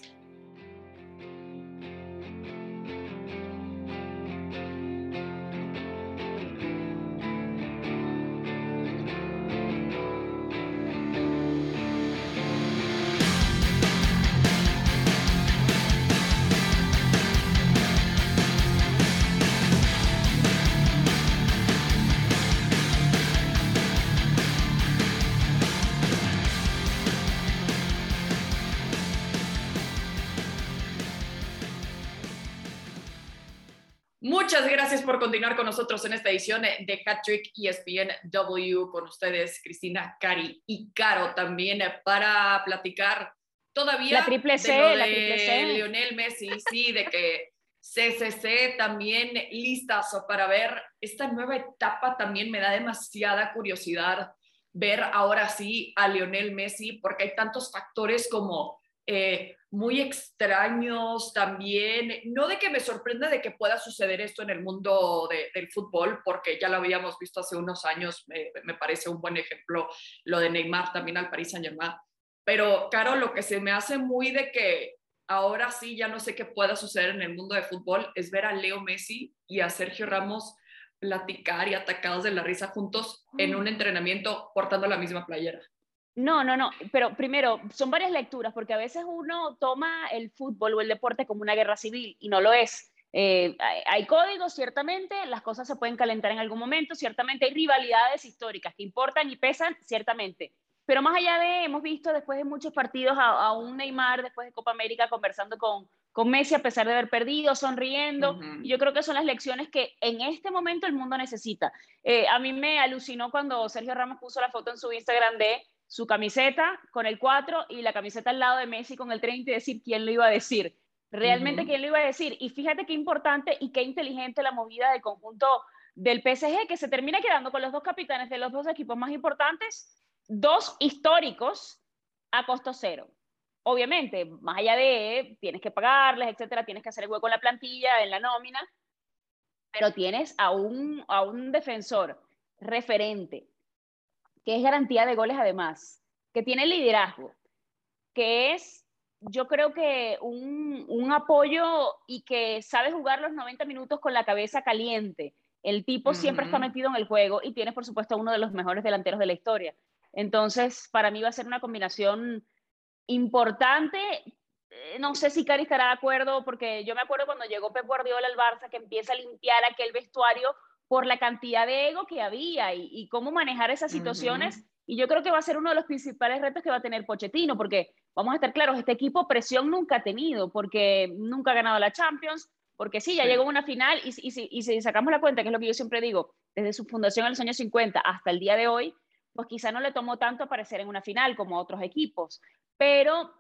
Gracias 34.94 35.10
por 35.12 35.20
continuar 35.20 35.56
con 35.56 35.66
nosotros 35.66 36.06
en 36.06 36.14
esta 36.14 36.30
edición 36.30 36.62
de 36.62 37.02
Hat-Trick 37.04 37.52
ESPN 37.56 38.12
con 38.92 39.04
ustedes, 39.06 39.60
Cristina, 39.64 40.18
Cari 40.20 40.62
y 40.68 40.92
Caro, 40.92 41.34
también 41.34 41.82
para 42.06 42.62
platicar 42.64 43.34
todavía 43.74 44.20
la 44.20 44.26
triple 44.26 44.60
C, 44.60 44.72
de, 44.72 44.96
la 44.96 45.06
triple 45.06 45.40
C. 45.40 45.66
Lionel 45.74 46.16
Messi, 46.16 46.48
sí, 46.70 46.92
de 46.92 47.06
que 47.06 47.54
CCC 47.82 48.78
también 48.78 49.34
listas 49.50 50.16
para 50.28 50.46
ver 50.46 50.80
esta 51.02 51.28
nueva 51.28 51.56
etapa, 51.56 52.16
también 52.16 52.52
me 52.52 52.60
da 52.60 52.70
demasiada 52.70 53.52
curiosidad 53.52 54.34
ver 54.74 55.02
ahora 55.02 55.50
sí 55.50 55.92
a 55.96 56.08
Lionel 56.08 56.52
Messi, 56.52 57.00
porque 57.00 57.24
hay 57.24 57.36
tantos 57.36 57.72
factores 57.72 58.30
como 58.30 58.80
eh, 59.08 59.56
muy 59.74 60.00
extraños 60.00 61.34
también. 61.34 62.22
No 62.26 62.48
de 62.48 62.60
que 62.60 62.70
me 62.70 62.80
sorprenda 62.80 63.28
de 63.28 63.42
que 63.42 63.52
pueda 63.52 63.80
suceder 63.80 64.22
esto 64.22 64.44
en 64.44 64.52
el 64.52 64.62
mundo 64.62 65.28
del 65.54 65.72
fútbol, 65.72 66.22
porque 66.24 66.60
ya 66.60 66.70
lo 66.70 66.78
habíamos 66.78 67.18
visto 67.20 67.40
hace 67.40 67.56
unos 67.56 67.84
años, 67.84 68.24
me, 68.28 68.52
me 68.66 68.76
parece 68.76 69.10
un 69.10 69.20
buen 69.20 69.36
ejemplo 69.36 69.90
lo 70.26 70.40
de 70.40 70.52
Neymar 70.52 70.94
también 70.94 71.18
al 71.18 71.32
Paris 71.32 71.52
Saint 71.52 71.66
Germain. 71.66 71.94
Pero, 72.46 72.88
claro, 72.92 73.16
lo 73.16 73.34
que 73.34 73.42
se 73.42 73.60
me 73.60 73.72
hace 73.72 73.98
muy 73.98 74.30
de 74.30 74.52
que 74.52 74.96
ahora 75.28 75.72
sí 75.72 75.98
ya 75.98 76.08
no 76.08 76.20
sé 76.20 76.36
qué 76.36 76.46
pueda 76.46 76.76
suceder 76.76 77.10
en 77.10 77.24
el 77.24 77.34
mundo 77.34 77.56
de 77.56 77.64
fútbol 77.64 78.12
es 78.14 78.30
ver 78.30 78.46
a 78.46 78.54
Leo 78.54 78.80
Messi 78.80 79.34
y 79.48 79.62
a 79.62 79.72
Sergio 79.72 80.06
Ramos 80.06 80.56
platicar 81.00 81.68
y 81.68 81.74
atacados 81.74 82.24
de 82.24 82.32
la 82.32 82.44
risa 82.44 82.68
juntos 82.68 83.26
en 83.40 83.56
un 83.56 83.68
entrenamiento 83.68 84.52
portando 84.54 84.86
la 84.86 84.98
misma 84.98 85.26
playera. 85.26 85.60
No, 86.16 86.44
no, 86.44 86.56
no, 86.56 86.70
pero 86.92 87.16
primero, 87.16 87.60
son 87.74 87.90
varias 87.90 88.12
lecturas, 88.12 88.54
porque 88.54 88.74
a 88.74 88.78
veces 88.78 89.04
uno 89.08 89.56
toma 89.56 90.08
el 90.12 90.30
fútbol 90.30 90.76
o 90.76 90.82
el 90.82 90.88
deporte 90.88 91.26
como 91.26 91.42
una 91.42 91.56
guerra 91.56 91.76
civil 91.76 92.16
y 92.20 92.30
no 92.30 92.40
lo 92.40 92.54
es. 92.54 92.92
Eh, 93.14 93.56
hay 93.86 94.06
códigos, 94.06 94.54
ciertamente, 94.54 95.16
las 95.28 95.42
cosas 95.42 95.68
se 95.68 95.76
pueden 95.76 95.96
calentar 95.96 96.32
en 96.32 96.40
algún 96.40 96.60
momento, 96.60 96.96
ciertamente 96.96 97.46
hay 97.46 97.54
rivalidades 97.54 98.26
históricas 98.26 98.74
que 98.76 98.84
importan 98.84 99.30
y 99.30 99.38
pesan, 99.38 99.76
ciertamente. 99.82 100.54
Pero 100.86 101.02
más 101.02 101.16
allá 101.16 101.40
de, 101.40 101.64
hemos 101.64 101.82
visto 101.82 102.12
después 102.12 102.38
de 102.38 102.44
muchos 102.44 102.74
partidos 102.74 103.16
a, 103.18 103.54
un 103.54 103.78
Neymar, 103.78 104.22
después 104.22 104.48
de 104.48 104.54
Copa 104.54 104.72
América, 104.72 105.08
conversando 105.08 105.58
con, 105.58 105.88
con 106.12 106.30
Messi 106.30 106.56
a 106.56 106.60
pesar 106.60 106.86
de 106.86 106.94
haber 106.94 107.10
perdido, 107.10 107.56
sonriendo. 107.56 108.38
Yo 108.64 108.78
creo 108.78 108.94
que 108.94 109.02
son 109.02 109.16
las 109.16 109.24
lecciones 109.24 109.70
que 109.70 109.96
en 110.02 110.20
este 110.20 110.52
momento 110.52 110.86
el 110.86 110.94
mundo 110.94 111.18
necesita. 111.18 111.72
Eh, 112.04 112.28
a 112.28 112.38
mí 112.40 112.52
me 112.52 112.80
alucinó 112.80 113.32
cuando 113.32 113.70
Sergio 113.70 113.94
Ramos 113.94 114.20
puso 114.20 114.42
la 114.42 114.52
foto 114.52 114.72
en 114.72 114.78
su 114.78 114.92
Instagram 114.92 115.38
de 115.38 115.64
su 115.94 116.08
camiseta 116.08 116.80
con 116.90 117.06
el 117.06 117.20
4 117.20 117.68
y 117.70 117.84
la 117.84 117.94
camiseta 117.94 118.32
al 118.32 118.40
lado 118.40 118.58
de 118.58 118.66
Messi 118.66 118.96
con 118.96 119.12
el 119.12 119.22
30 119.22 119.52
y 119.52 119.54
decir 119.54 119.84
quién 119.84 120.08
lo 120.08 120.12
iba 120.12 120.26
a 120.26 120.30
decir. 120.32 120.76
Realmente 121.12 121.66
quién 121.66 121.84
lo 121.84 121.90
iba 121.90 122.00
a 122.00 122.06
decir. 122.06 122.36
Y 122.40 122.50
fíjate 122.50 122.88
qué 122.88 122.94
importante 122.94 123.56
y 123.60 123.72
qué 123.72 123.84
inteligente 123.84 124.42
la 124.42 124.52
movida 124.52 124.92
del 124.92 125.04
conjunto 125.04 125.46
del 125.94 126.24
PSG, 126.24 126.68
que 126.68 126.78
se 126.78 126.88
termina 126.88 127.22
quedando 127.22 127.52
con 127.52 127.62
los 127.62 127.72
dos 127.72 127.84
capitanes 127.84 128.32
de 128.32 128.40
los 128.40 128.52
dos 128.52 128.66
equipos 128.66 128.98
más 128.98 129.12
importantes, 129.12 130.04
dos 130.28 130.76
históricos 130.80 131.80
a 132.32 132.44
costo 132.48 132.74
cero. 132.74 133.08
Obviamente, 133.62 134.26
más 134.26 134.58
allá 134.58 134.76
de 134.76 135.38
tienes 135.42 135.62
que 135.62 135.70
pagarles, 135.70 136.30
etcétera, 136.30 136.66
tienes 136.66 136.82
que 136.82 136.90
hacer 136.90 137.04
el 137.04 137.12
hueco 137.12 137.28
en 137.28 137.34
la 137.34 137.40
plantilla, 137.40 138.02
en 138.02 138.10
la 138.10 138.20
nómina, 138.20 138.68
pero 139.72 139.94
tienes 139.94 140.34
a 140.40 140.50
un, 140.50 141.06
a 141.08 141.22
un 141.22 141.52
defensor 141.52 142.20
referente, 142.60 143.53
que 144.46 144.56
es 144.56 144.64
garantía 144.64 145.06
de 145.06 145.16
goles 145.16 145.38
además, 145.40 146.04
que 146.34 146.44
tiene 146.44 146.66
liderazgo, 146.66 147.34
que 148.14 148.54
es, 148.54 148.86
yo 149.22 149.48
creo 149.48 149.74
que 149.74 150.18
un, 150.22 150.86
un 150.90 151.12
apoyo 151.12 151.96
y 152.08 152.24
que 152.24 152.62
sabe 152.62 152.92
jugar 152.92 153.22
los 153.22 153.34
90 153.34 153.66
minutos 153.66 154.00
con 154.00 154.14
la 154.14 154.26
cabeza 154.26 154.62
caliente. 154.64 155.36
El 155.62 155.86
tipo 155.86 156.14
siempre 156.14 156.46
está 156.46 156.60
metido 156.60 156.90
en 156.90 156.96
el 156.96 157.08
juego 157.08 157.40
y 157.42 157.54
tiene, 157.54 157.72
por 157.72 157.86
supuesto, 157.86 158.18
uno 158.18 158.32
de 158.32 158.38
los 158.38 158.52
mejores 158.52 158.84
delanteros 158.84 159.20
de 159.20 159.26
la 159.26 159.34
historia. 159.34 159.74
Entonces, 160.12 160.90
para 160.92 161.10
mí 161.10 161.22
va 161.22 161.30
a 161.30 161.32
ser 161.32 161.48
una 161.48 161.62
combinación 161.62 162.46
importante. 163.08 163.98
Eh, 164.70 165.00
No 165.00 165.16
sé 165.16 165.30
si 165.30 165.46
Cari 165.46 165.64
estará 165.64 165.86
de 165.88 165.94
acuerdo, 165.94 166.44
porque 166.44 166.84
yo 166.84 166.96
me 166.96 167.02
acuerdo 167.02 167.26
cuando 167.26 167.46
llegó 167.46 167.72
Pep 167.72 167.86
Guardiola 167.86 168.28
al 168.28 168.36
Barça, 168.38 168.70
que 168.70 168.78
empieza 168.78 169.14
a 169.14 169.16
limpiar 169.16 169.64
aquel 169.66 169.92
vestuario 169.94 170.54
por 170.94 171.08
la 171.08 171.18
cantidad 171.18 171.66
de 171.66 171.90
ego 171.90 172.06
que 172.06 172.22
había 172.22 172.72
y, 172.76 172.88
y 172.92 173.08
cómo 173.08 173.32
manejar 173.32 173.72
esas 173.72 173.92
situaciones. 173.92 174.64
Y 174.86 174.96
yo 174.96 175.08
creo 175.08 175.24
que 175.24 175.32
va 175.32 175.40
a 175.40 175.42
ser 175.42 175.58
uno 175.58 175.70
de 175.72 175.76
los 175.76 175.86
principales 175.86 176.40
retos 176.40 176.62
que 176.62 176.70
va 176.70 176.76
a 176.76 176.82
tener 176.84 177.04
Pochettino, 177.08 177.58
porque 177.58 177.96
vamos 178.14 178.32
a 178.34 178.36
estar 178.36 178.54
claros, 178.54 178.78
este 178.78 178.92
equipo 178.92 179.28
presión 179.28 179.72
nunca 179.72 179.96
ha 179.96 180.04
tenido, 180.04 180.52
porque 180.52 181.12
nunca 181.18 181.50
ha 181.50 181.56
ganado 181.56 181.80
la 181.80 181.92
Champions, 181.92 182.48
porque 182.78 183.02
sí, 183.02 183.16
ya 183.16 183.24
Sí. 183.24 183.30
llegó 183.30 183.42
a 183.42 183.48
una 183.48 183.64
final 183.64 183.98
y, 184.06 184.10
y, 184.10 184.30
si- 184.30 184.48
y 184.52 184.62
si 184.62 184.80
sacamos 184.84 185.10
la 185.10 185.20
cuenta, 185.20 185.42
que 185.42 185.48
es 185.50 185.52
lo 185.54 185.58
que 185.60 185.66
yo 185.66 185.74
siempre 185.74 186.00
digo, 186.00 186.36
desde 186.54 186.74
su 186.74 186.86
fundación 186.86 187.26
en 187.26 187.32
los 187.32 187.40
años 187.40 187.58
50 187.58 188.00
hasta 188.00 188.30
el 188.30 188.40
día 188.40 188.56
de 188.56 188.68
hoy, 188.68 188.94
pues 189.34 189.48
quizá 189.48 189.72
no 189.72 189.80
le 189.80 189.94
tomó 189.94 190.18
tanto 190.18 190.44
aparecer 190.44 190.80
en 190.80 190.90
una 190.90 191.02
final 191.02 191.36
como 191.36 191.58
a 191.58 191.62
otros 191.64 191.82
equipos, 191.82 192.40
pero 192.78 193.34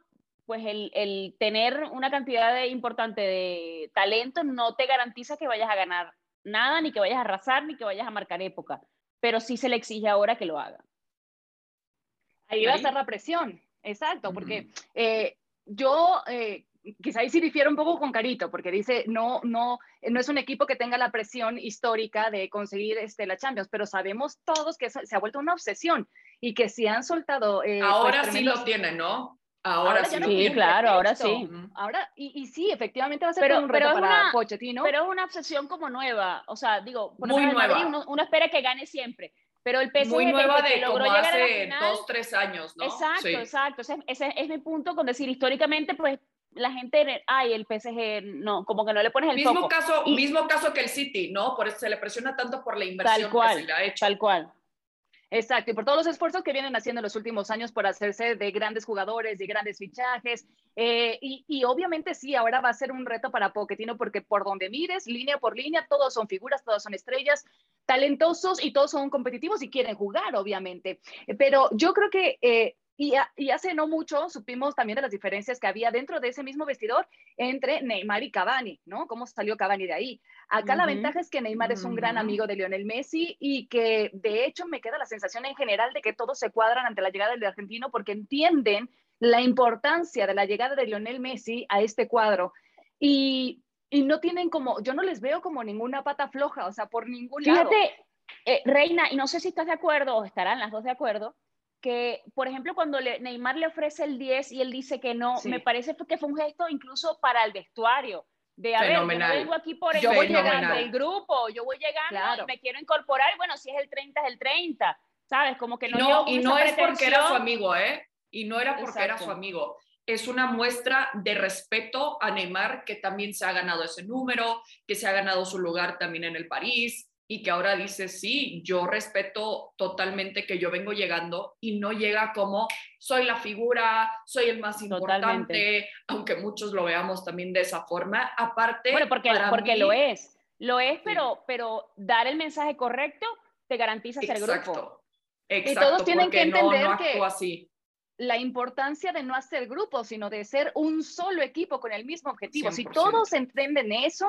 pues 0.47 0.65
el, 0.65 0.89
el 0.95 1.35
tener 1.39 1.83
una 1.91 2.09
cantidad 2.09 2.51
de, 2.51 2.65
importante 2.69 3.21
de 3.21 3.91
talento 3.93 4.43
no 4.43 4.73
te 4.73 4.87
garantiza 4.87 5.37
que 5.37 5.47
vayas 5.47 5.69
a 5.69 5.75
ganar 5.75 6.13
nada, 6.43 6.81
ni 6.81 6.91
que 6.91 6.99
vayas 6.99 7.17
a 7.17 7.21
arrasar, 7.21 7.65
ni 7.65 7.75
que 7.75 7.85
vayas 7.85 8.07
a 8.07 8.11
marcar 8.11 8.41
época, 8.41 8.81
pero 9.19 9.39
sí 9.39 9.57
se 9.57 9.69
le 9.69 9.75
exige 9.75 10.07
ahora 10.07 10.37
que 10.37 10.45
lo 10.45 10.59
haga. 10.59 10.83
Ahí 12.47 12.65
va 12.65 12.73
a 12.73 12.75
estar 12.75 12.93
la 12.93 13.05
presión, 13.05 13.61
exacto, 13.81 14.33
porque 14.33 14.67
eh, 14.93 15.37
yo 15.65 16.21
eh, 16.27 16.65
quizá 17.01 17.21
ahí 17.21 17.29
sí 17.29 17.39
difiero 17.39 17.69
un 17.69 17.75
poco 17.75 17.97
con 17.97 18.11
Carito, 18.11 18.51
porque 18.51 18.69
dice, 18.69 19.05
no, 19.07 19.39
no, 19.43 19.79
no 20.01 20.19
es 20.19 20.29
un 20.29 20.37
equipo 20.37 20.65
que 20.67 20.75
tenga 20.75 20.97
la 20.97 21.11
presión 21.11 21.57
histórica 21.57 22.29
de 22.29 22.49
conseguir 22.49 22.97
este, 22.97 23.25
la 23.25 23.37
Champions, 23.37 23.69
pero 23.69 23.85
sabemos 23.85 24.39
todos 24.43 24.77
que 24.77 24.89
se 24.89 25.15
ha 25.15 25.19
vuelto 25.19 25.39
una 25.39 25.53
obsesión 25.53 26.07
y 26.39 26.53
que 26.53 26.69
si 26.69 26.85
han 26.85 27.03
soltado... 27.03 27.63
eh, 27.63 27.79
pues, 27.79 27.91
Ahora 27.91 28.23
sí 28.25 28.29
tremendos- 28.31 28.59
lo 28.59 28.63
tiene, 28.65 28.91
¿no? 28.91 29.39
Ahora, 29.65 29.91
Ahora 30.01 30.05
sí 30.05 30.19
no 30.49 30.53
claro, 30.53 30.89
ahora 30.89 31.15
sí. 31.15 31.49
Ahora, 31.75 32.11
y, 32.17 32.33
y 32.41 32.47
sí, 32.47 32.69
efectivamente 32.69 33.23
va 33.25 33.31
a 33.31 33.33
ser 33.33 33.41
Pero- 33.43 33.59
un 33.59 33.69
reto 33.69 33.73
pero 33.73 33.87
es 33.89 33.93
para 34.01 34.21
una- 34.23 34.31
Pochettino. 34.33 34.83
Pero 34.83 35.03
es 35.03 35.09
una 35.09 35.23
obsesión 35.23 35.67
como 35.69 35.89
nueva, 35.89 36.43
o 36.47 36.55
sea, 36.57 36.81
digo, 36.81 37.15
por 37.17 37.29
Muy 37.29 37.45
Madrid 37.45 37.53
nueva. 37.69 37.87
uno, 37.87 38.03
uno 38.07 38.23
espera 38.23 38.49
que 38.49 38.61
gane 38.61 38.85
siempre, 38.85 39.33
pero 39.63 39.79
el 39.79 39.89
PSG 39.91 40.09
Muy 40.09 40.25
nueva 40.25 40.61
que 40.61 40.69
de 40.75 40.81
logró 40.81 41.03
como 41.05 41.15
llegar 41.15 41.33
a 41.33 41.37
la 41.37 41.45
hace 41.45 41.63
final, 41.63 41.79
dos, 41.91 42.05
tres 42.05 42.33
años, 42.33 42.75
¿no? 42.75 42.83
Exacto, 42.85 43.21
Sí. 43.27 43.35
exacto. 43.35 43.81
Ese, 43.83 43.97
ese 44.05 44.33
es 44.35 44.49
mi 44.49 44.57
punto 44.57 44.95
con 44.95 45.05
decir 45.05 45.29
históricamente, 45.29 45.93
pues 45.95 46.19
la 46.51 46.69
gente, 46.71 47.23
ay, 47.25 47.53
el 47.53 47.65
PSG, 47.65 48.21
no, 48.25 48.65
como 48.65 48.85
que 48.85 48.91
no 48.93 49.01
le 49.01 49.11
pones 49.11 49.29
el 49.29 49.37
Mismo 49.37 49.53
foco. 49.55 49.69
caso, 49.69 50.03
Y- 50.05 50.13
mismo 50.15 50.45
caso 50.47 50.73
que 50.73 50.81
el 50.81 50.89
City, 50.89 51.31
¿no? 51.31 51.55
Por 51.55 51.69
eso 51.69 51.79
se 51.79 51.89
le 51.89 51.95
presiona 51.97 52.35
tanto 52.35 52.61
por 52.65 52.77
la 52.77 52.83
inversión 52.83 53.21
Tal 53.23 53.31
cual, 53.31 53.55
que 53.55 53.61
se 53.61 53.67
le 53.67 53.73
ha 53.73 53.83
hecho. 53.85 54.05
tal 54.05 54.17
cual. 54.17 54.51
Exacto, 55.35 55.71
y 55.71 55.73
por 55.73 55.83
todos 55.83 55.97
los 55.97 56.05
esfuerzos 56.05 56.43
que 56.43 56.53
vienen 56.53 56.75
haciendo 56.75 56.99
en 56.99 57.03
los 57.03 57.15
últimos 57.15 57.49
años 57.49 57.71
por 57.71 57.87
hacerse 57.87 58.35
de 58.35 58.51
grandes 58.51 58.85
jugadores, 58.85 59.39
de 59.39 59.47
grandes 59.47 59.79
fichajes. 59.79 60.45
eh, 60.75 61.17
y, 61.21 61.63
obviamente 61.63 62.13
sí, 62.13 62.35
ahora 62.35 62.61
va 62.61 62.69
a 62.69 62.73
ser 62.73 62.91
un 62.91 63.03
reto 63.03 63.31
para 63.31 63.51
Pochettino 63.51 63.97
porque 63.97 64.21
por 64.21 64.43
donde 64.43 64.69
mires, 64.69 65.07
línea 65.07 65.39
por 65.39 65.57
línea, 65.57 65.87
todos 65.89 66.13
son 66.13 66.27
figuras, 66.27 66.63
todos 66.63 66.83
son 66.83 66.93
estrellas, 66.93 67.45
talentosos 67.87 68.63
y 68.63 68.73
todos 68.73 68.91
son 68.91 69.09
competitivos 69.09 69.63
y 69.63 69.71
quieren 69.71 69.95
jugar, 69.95 70.35
obviamente. 70.35 70.99
Pero 71.39 71.67
yo 71.71 71.93
creo 71.93 72.11
que... 72.11 72.37
eh, 72.39 72.75
y, 72.95 73.15
a- 73.15 73.31
y 73.35 73.49
hace 73.49 73.73
no 73.73 73.87
mucho 73.87 74.29
supimos 74.29 74.75
también 74.75 74.95
de 74.97 75.01
las 75.01 75.11
diferencias 75.11 75.59
que 75.59 75.67
había 75.67 75.89
dentro 75.91 76.19
de 76.19 76.27
ese 76.29 76.43
mismo 76.43 76.65
vestidor 76.65 77.07
entre 77.37 77.81
Neymar 77.81 78.21
y 78.23 78.31
Cavani, 78.31 78.79
¿no? 78.85 79.07
¿Cómo 79.07 79.25
salió 79.25 79.57
Cavani 79.57 79.87
de 79.87 79.93
ahí? 79.93 80.21
Acá 80.49 80.75
la 80.75 80.83
Ujú. 80.83 80.93
ventaja 80.93 81.19
es 81.19 81.29
que 81.29 81.41
Neymar 81.41 81.71
es 81.71 81.83
un 81.85 81.95
gran 81.95 82.15
Ujú. 82.17 82.21
amigo 82.21 82.47
de 82.47 82.55
Lionel 82.55 82.85
Messi 82.85 83.35
y 83.39 83.67
que 83.67 84.11
de 84.13 84.45
hecho 84.45 84.67
me 84.67 84.79
queda 84.81 84.97
la 84.97 85.05
sensación 85.05 85.45
en 85.45 85.55
general 85.55 85.91
de 85.93 86.01
que 86.01 86.13
todos 86.13 86.37
se 86.37 86.51
cuadran 86.51 86.85
ante 86.85 87.01
la 87.01 87.09
llegada 87.09 87.31
del 87.31 87.43
argentino 87.45 87.89
porque 87.89 88.11
entienden 88.11 88.89
la 89.19 89.41
importancia 89.41 90.27
de 90.27 90.33
la 90.33 90.45
llegada 90.45 90.75
de 90.75 90.85
Lionel 90.85 91.19
Messi 91.19 91.65
a 91.69 91.81
este 91.81 92.07
cuadro 92.07 92.53
y, 92.99 93.63
y 93.89 94.03
no 94.03 94.19
tienen 94.19 94.49
como, 94.49 94.81
yo 94.81 94.93
no 94.93 95.01
les 95.01 95.19
veo 95.19 95.41
como 95.41 95.63
ninguna 95.63 96.03
pata 96.03 96.27
floja, 96.29 96.67
o 96.67 96.71
sea, 96.71 96.87
por 96.87 97.09
ningún 97.09 97.43
lado. 97.43 97.69
Fíjate, 97.69 98.05
eh, 98.45 98.61
Reina, 98.65 99.05
y 99.11 99.15
no 99.15 99.27
sé 99.27 99.39
si 99.39 99.47
estás 99.49 99.65
de 99.65 99.71
acuerdo 99.71 100.17
o 100.17 100.25
estarán 100.25 100.59
las 100.59 100.71
dos 100.71 100.83
de 100.83 100.91
acuerdo, 100.91 101.35
que, 101.83 102.23
por 102.33 102.47
ejemplo, 102.47 102.73
cuando 102.73 102.99
le- 103.01 103.19
Neymar 103.19 103.57
le 103.57 103.67
ofrece 103.67 104.05
el 104.05 104.17
10 104.17 104.53
y 104.53 104.61
él 104.61 104.71
dice 104.71 105.01
que 105.01 105.13
no, 105.13 105.37
Sí. 105.37 105.49
me 105.49 105.59
parece 105.59 105.95
que 106.07 106.17
fue 106.17 106.29
un 106.29 106.37
gesto 106.37 106.67
incluso 106.69 107.19
para 107.21 107.43
el 107.43 107.51
vestuario. 107.51 108.25
De, 108.55 108.73
a 108.75 108.81
ver, 108.81 108.89
yo 108.91 108.95
Fenomenal. 108.97 109.37
vengo 109.37 109.53
aquí 109.53 109.75
por 109.75 109.95
el, 109.95 110.01
Yo 110.01 110.13
voy 110.13 110.27
llegando 110.27 110.75
del 110.75 110.91
grupo, 110.91 111.49
yo 111.49 111.65
voy 111.65 111.77
llegando 111.77 112.09
Claro. 112.09 112.43
y 112.43 112.45
me 112.45 112.59
quiero 112.59 112.79
incorporar, 112.79 113.35
bueno, 113.35 113.57
si 113.57 113.69
es 113.69 113.75
el 113.81 113.89
30, 113.89 114.21
es 114.21 114.27
el 114.31 114.39
30, 114.39 114.97
¿sabes? 115.25 115.57
Como 115.57 115.77
que 115.77 115.89
no, 115.89 115.97
no, 115.97 116.23
y 116.27 116.39
no 116.39 116.57
es 116.57 116.73
porque 116.73 117.07
era 117.07 117.27
su 117.27 117.33
amigo, 117.33 117.75
¿eh? 117.75 118.07
Y 118.31 118.45
no 118.45 118.59
era 118.61 118.77
porque 118.77 119.03
era 119.03 119.17
su 119.17 119.29
amigo. 119.29 119.75
Es 120.05 120.27
una 120.29 120.45
muestra 120.47 121.09
de 121.15 121.33
respeto 121.35 122.17
a 122.21 122.31
Neymar, 122.31 122.85
que 122.85 122.95
también 122.95 123.33
se 123.33 123.45
ha 123.45 123.51
ganado 123.51 123.83
ese 123.83 124.03
número, 124.03 124.61
que 124.87 124.95
se 124.95 125.07
ha 125.07 125.11
ganado 125.11 125.43
su 125.45 125.59
lugar 125.59 125.97
también 125.97 126.23
en 126.23 126.35
el 126.37 126.47
París 126.47 127.09
y 127.27 127.41
que 127.41 127.51
ahora 127.51 127.75
dice, 127.75 128.07
sí, 128.09 128.61
yo 128.63 128.85
respeto 128.85 129.73
totalmente 129.77 130.45
que 130.45 130.59
yo 130.59 130.69
vengo 130.69 130.91
llegando 130.91 131.55
y 131.61 131.79
no 131.79 131.91
llega 131.91 132.33
como 132.33 132.67
soy 132.99 133.23
la 133.23 133.37
figura, 133.37 134.11
soy 134.25 134.49
el 134.49 134.59
más 134.59 134.81
importante, 134.81 135.21
Totalmente. 135.25 135.89
aunque 136.07 136.35
muchos 136.35 136.73
lo 136.73 136.83
veamos 136.83 137.23
también 137.23 137.53
de 137.53 137.61
esa 137.61 137.85
forma. 137.85 138.31
Aparte, 138.37 138.91
Bueno, 138.91 139.07
porque, 139.09 139.31
porque 139.49 139.73
mí- 139.73 139.79
lo 139.79 139.91
es, 139.93 140.37
lo 140.59 140.79
es, 140.79 140.99
pero, 141.03 141.43
pero 141.47 141.91
dar 141.95 142.27
el 142.27 142.35
mensaje 142.35 142.75
correcto 142.75 143.25
te 143.67 143.77
garantiza 143.77 144.21
ser 144.21 144.37
grupo. 144.37 144.51
Exacto. 144.53 144.99
Exacto, 145.49 145.89
todos 145.89 146.05
tienen 146.05 146.29
que 146.31 146.39
porque 146.45 146.51
no- 146.51 146.71
no, 146.71 146.73
entender 146.75 147.13
que- 147.13 147.21
así. 147.23 147.69
la 148.17 148.37
importancia 148.37 149.11
de 149.11 149.23
no 149.23 149.33
hacer 149.35 149.67
grupos, 149.67 150.07
sino 150.07 150.29
de 150.29 150.43
ser 150.45 150.71
un 150.75 151.03
solo 151.03 151.41
equipo 151.41 151.79
con 151.79 151.91
el 151.91 152.05
mismo 152.05 152.31
objetivo. 152.31 152.71
Si 152.71 152.83
100%. 152.83 152.93
todos 152.93 153.33
entienden 153.33 153.91
eso, 153.91 154.27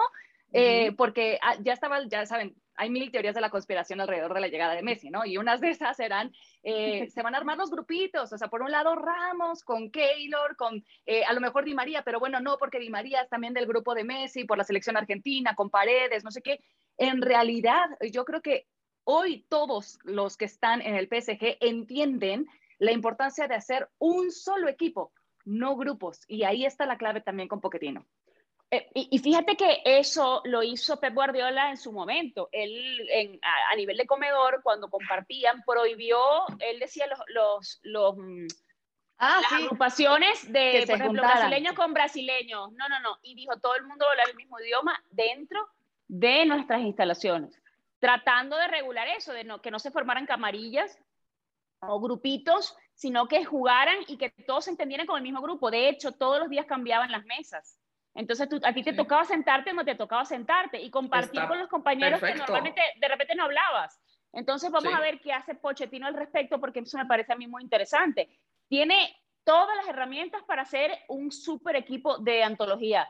eh, 0.56 0.92
porque 0.92 1.40
ah, 1.42 1.56
ya 1.60 1.72
estaba, 1.72 2.06
ya 2.06 2.24
saben, 2.26 2.54
hay 2.76 2.88
mil 2.88 3.10
teorías 3.10 3.34
de 3.34 3.40
la 3.40 3.50
conspiración 3.50 4.00
alrededor 4.00 4.32
de 4.34 4.40
la 4.40 4.46
llegada 4.46 4.76
de 4.76 4.84
Messi, 4.84 5.10
¿no? 5.10 5.24
Y 5.24 5.36
unas 5.36 5.60
de 5.60 5.70
esas 5.70 5.98
eran, 5.98 6.32
eh, 6.62 7.08
se 7.10 7.22
van 7.22 7.34
a 7.34 7.38
armar 7.38 7.58
los 7.58 7.72
grupitos, 7.72 8.32
o 8.32 8.38
sea, 8.38 8.46
por 8.46 8.62
un 8.62 8.70
lado 8.70 8.94
Ramos 8.94 9.64
con 9.64 9.90
Keylor, 9.90 10.54
con 10.54 10.84
eh, 11.06 11.24
a 11.24 11.32
lo 11.32 11.40
mejor 11.40 11.64
Di 11.64 11.74
María, 11.74 12.02
pero 12.02 12.20
bueno, 12.20 12.38
no, 12.38 12.56
porque 12.56 12.78
Di 12.78 12.88
María 12.88 13.22
es 13.22 13.28
también 13.28 13.52
del 13.52 13.66
grupo 13.66 13.96
de 13.96 14.04
Messi, 14.04 14.44
por 14.44 14.56
la 14.56 14.62
selección 14.62 14.96
argentina, 14.96 15.56
con 15.56 15.70
Paredes, 15.70 16.22
no 16.22 16.30
sé 16.30 16.40
qué. 16.40 16.60
En 16.98 17.20
realidad, 17.20 17.90
yo 18.12 18.24
creo 18.24 18.40
que 18.40 18.68
hoy 19.02 19.44
todos 19.48 19.98
los 20.04 20.36
que 20.36 20.44
están 20.44 20.82
en 20.82 20.94
el 20.94 21.08
PSG 21.08 21.58
entienden 21.60 22.46
la 22.78 22.92
importancia 22.92 23.48
de 23.48 23.56
hacer 23.56 23.88
un 23.98 24.30
solo 24.30 24.68
equipo, 24.68 25.12
no 25.44 25.74
grupos. 25.76 26.20
Y 26.28 26.44
ahí 26.44 26.64
está 26.64 26.86
la 26.86 26.96
clave 26.96 27.22
también 27.22 27.48
con 27.48 27.60
Pochettino. 27.60 28.06
Eh, 28.74 28.88
y, 28.94 29.08
y 29.12 29.18
fíjate 29.18 29.56
que 29.56 29.82
eso 29.84 30.40
lo 30.44 30.62
hizo 30.62 30.98
Pep 30.98 31.14
Guardiola 31.14 31.70
en 31.70 31.76
su 31.76 31.92
momento. 31.92 32.48
Él, 32.52 33.08
en- 33.10 33.38
a, 33.42 33.72
a 33.72 33.76
nivel 33.76 33.96
de 33.96 34.06
comedor, 34.06 34.60
cuando 34.62 34.88
compartían, 34.88 35.62
prohibió, 35.64 36.18
él 36.60 36.78
decía 36.80 37.06
los, 37.06 37.20
los, 37.28 37.80
los, 37.82 38.16
mm, 38.16 38.46
Ah, 39.18 39.38
las 39.42 39.50
sí. 39.50 39.64
agrupaciones 39.64 40.52
de, 40.52 40.82
por 40.87 40.96
ejemplo, 40.96 41.06
juntaran. 41.06 41.38
brasileños 41.38 41.74
con 41.74 41.94
brasileños. 41.94 42.72
No, 42.72 42.88
no, 42.88 42.98
no. 43.00 43.18
Y 43.22 43.37
dijo, 43.37 43.56
todo 43.60 43.76
el 43.76 43.84
mundo 43.84 44.06
habla 44.10 44.24
el 44.24 44.34
mismo 44.34 44.58
idioma 44.58 45.00
dentro 45.10 45.64
de 46.08 46.44
nuestras 46.46 46.80
instalaciones. 46.80 47.62
Tratando 48.00 48.56
de 48.56 48.66
regular 48.66 49.06
eso, 49.08 49.32
de 49.32 49.44
no, 49.44 49.62
que 49.62 49.70
no 49.70 49.78
se 49.78 49.92
formaran 49.92 50.26
camarillas 50.26 50.98
o 51.80 52.00
grupitos, 52.00 52.76
sino 52.94 53.28
que 53.28 53.44
jugaran 53.44 53.98
y 54.08 54.16
que 54.18 54.30
todos 54.30 54.64
se 54.64 54.70
entendieran 54.72 55.06
con 55.06 55.16
el 55.16 55.22
mismo 55.22 55.40
grupo. 55.40 55.70
De 55.70 55.88
hecho, 55.88 56.10
todos 56.12 56.40
los 56.40 56.48
días 56.50 56.66
cambiaban 56.66 57.12
las 57.12 57.24
mesas. 57.24 57.78
Entonces 58.14 58.48
tú, 58.48 58.61
a 58.62 58.72
ti 58.72 58.83
te 58.83 58.92
tocaba 58.92 59.24
sentarte 59.24 59.72
no 59.72 59.85
te 59.85 59.94
tocaba 59.94 60.24
sentarte 60.24 60.81
y 60.81 60.90
compartir 60.90 61.46
con 61.46 61.59
los 61.59 61.68
compañeros 61.68 62.20
que 62.20 62.35
normalmente 62.35 62.81
de 63.00 63.09
repente 63.09 63.35
no 63.35 63.44
hablabas. 63.44 64.00
Entonces 64.33 64.70
vamos 64.70 64.92
a 64.92 65.00
ver 65.00 65.20
qué 65.20 65.33
hace 65.33 65.55
Pochettino 65.55 66.07
al 66.07 66.14
respecto 66.14 66.61
porque 66.61 66.81
eso 66.81 66.98
me 66.98 67.07
parece 67.07 67.33
a 67.33 67.37
mí 67.37 67.46
muy 67.46 67.62
interesante. 67.62 68.29
Tiene 68.68 69.16
todas 69.44 69.77
las 69.77 69.88
herramientas 69.88 70.42
para 70.44 70.64
ser 70.64 70.92
un 71.09 71.31
super 71.31 71.77
equipo 71.77 72.18
de 72.18 72.42
antología. 72.42 73.09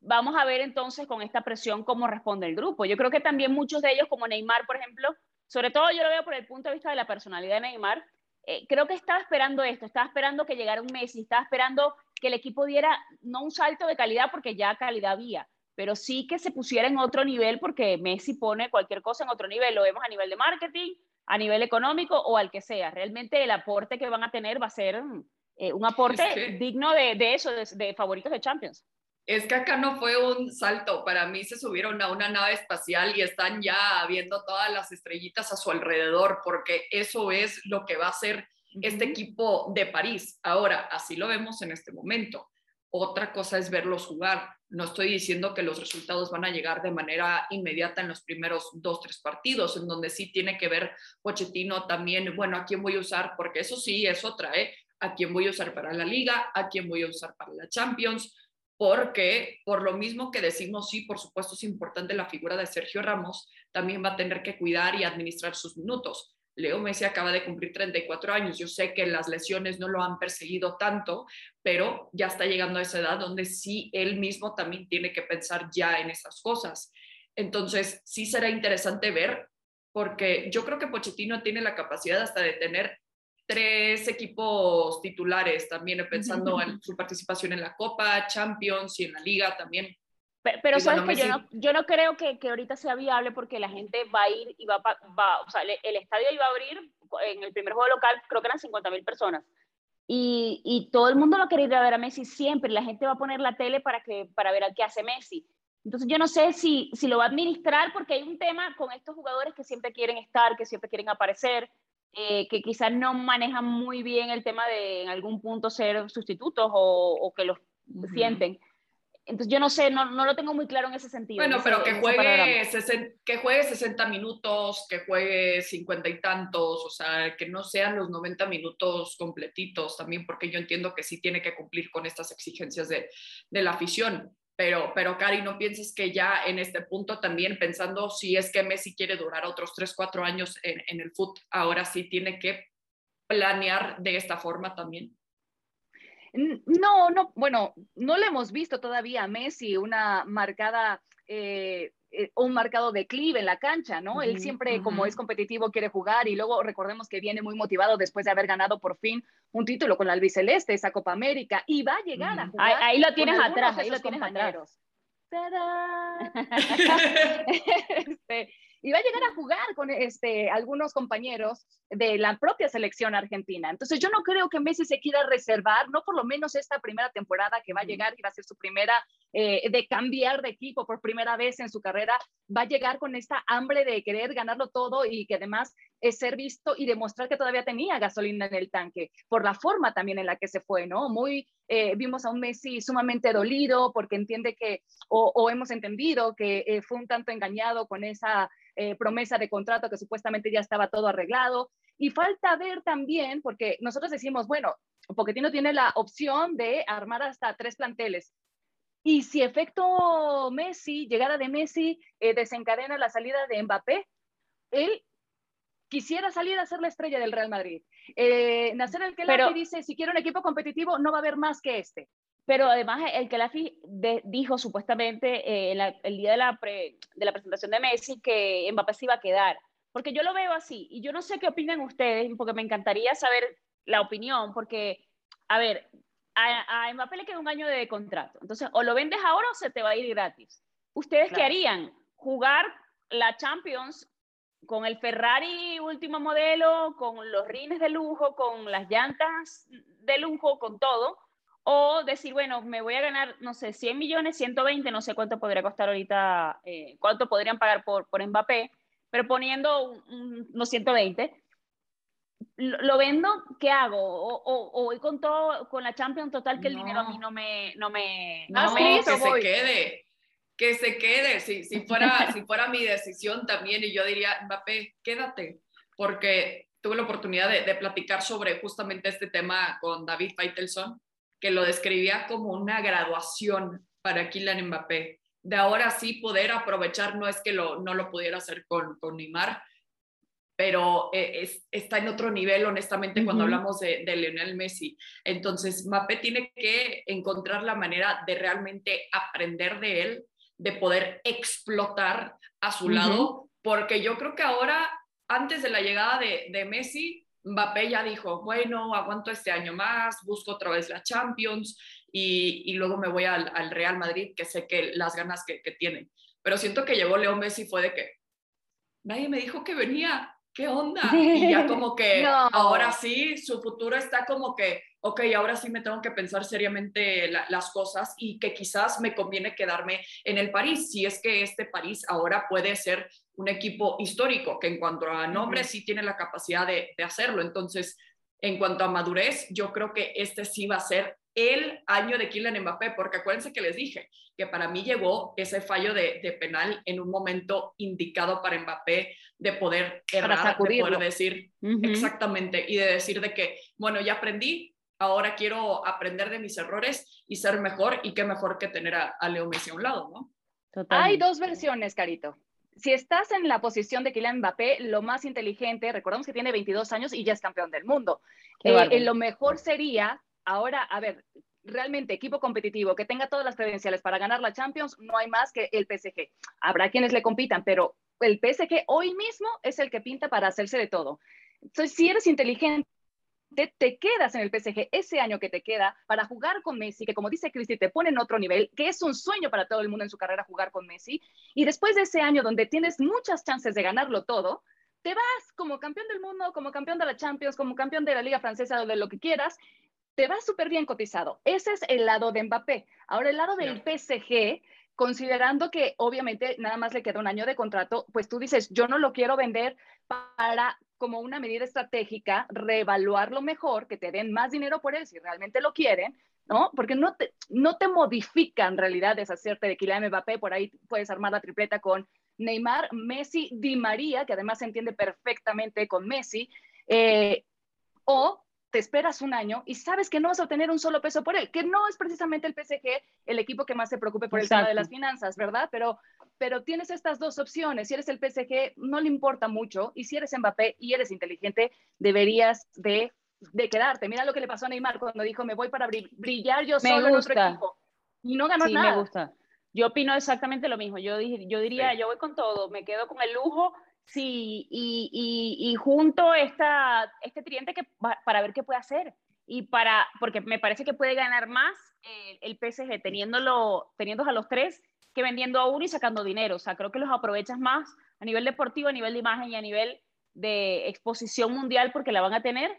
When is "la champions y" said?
310.88-312.62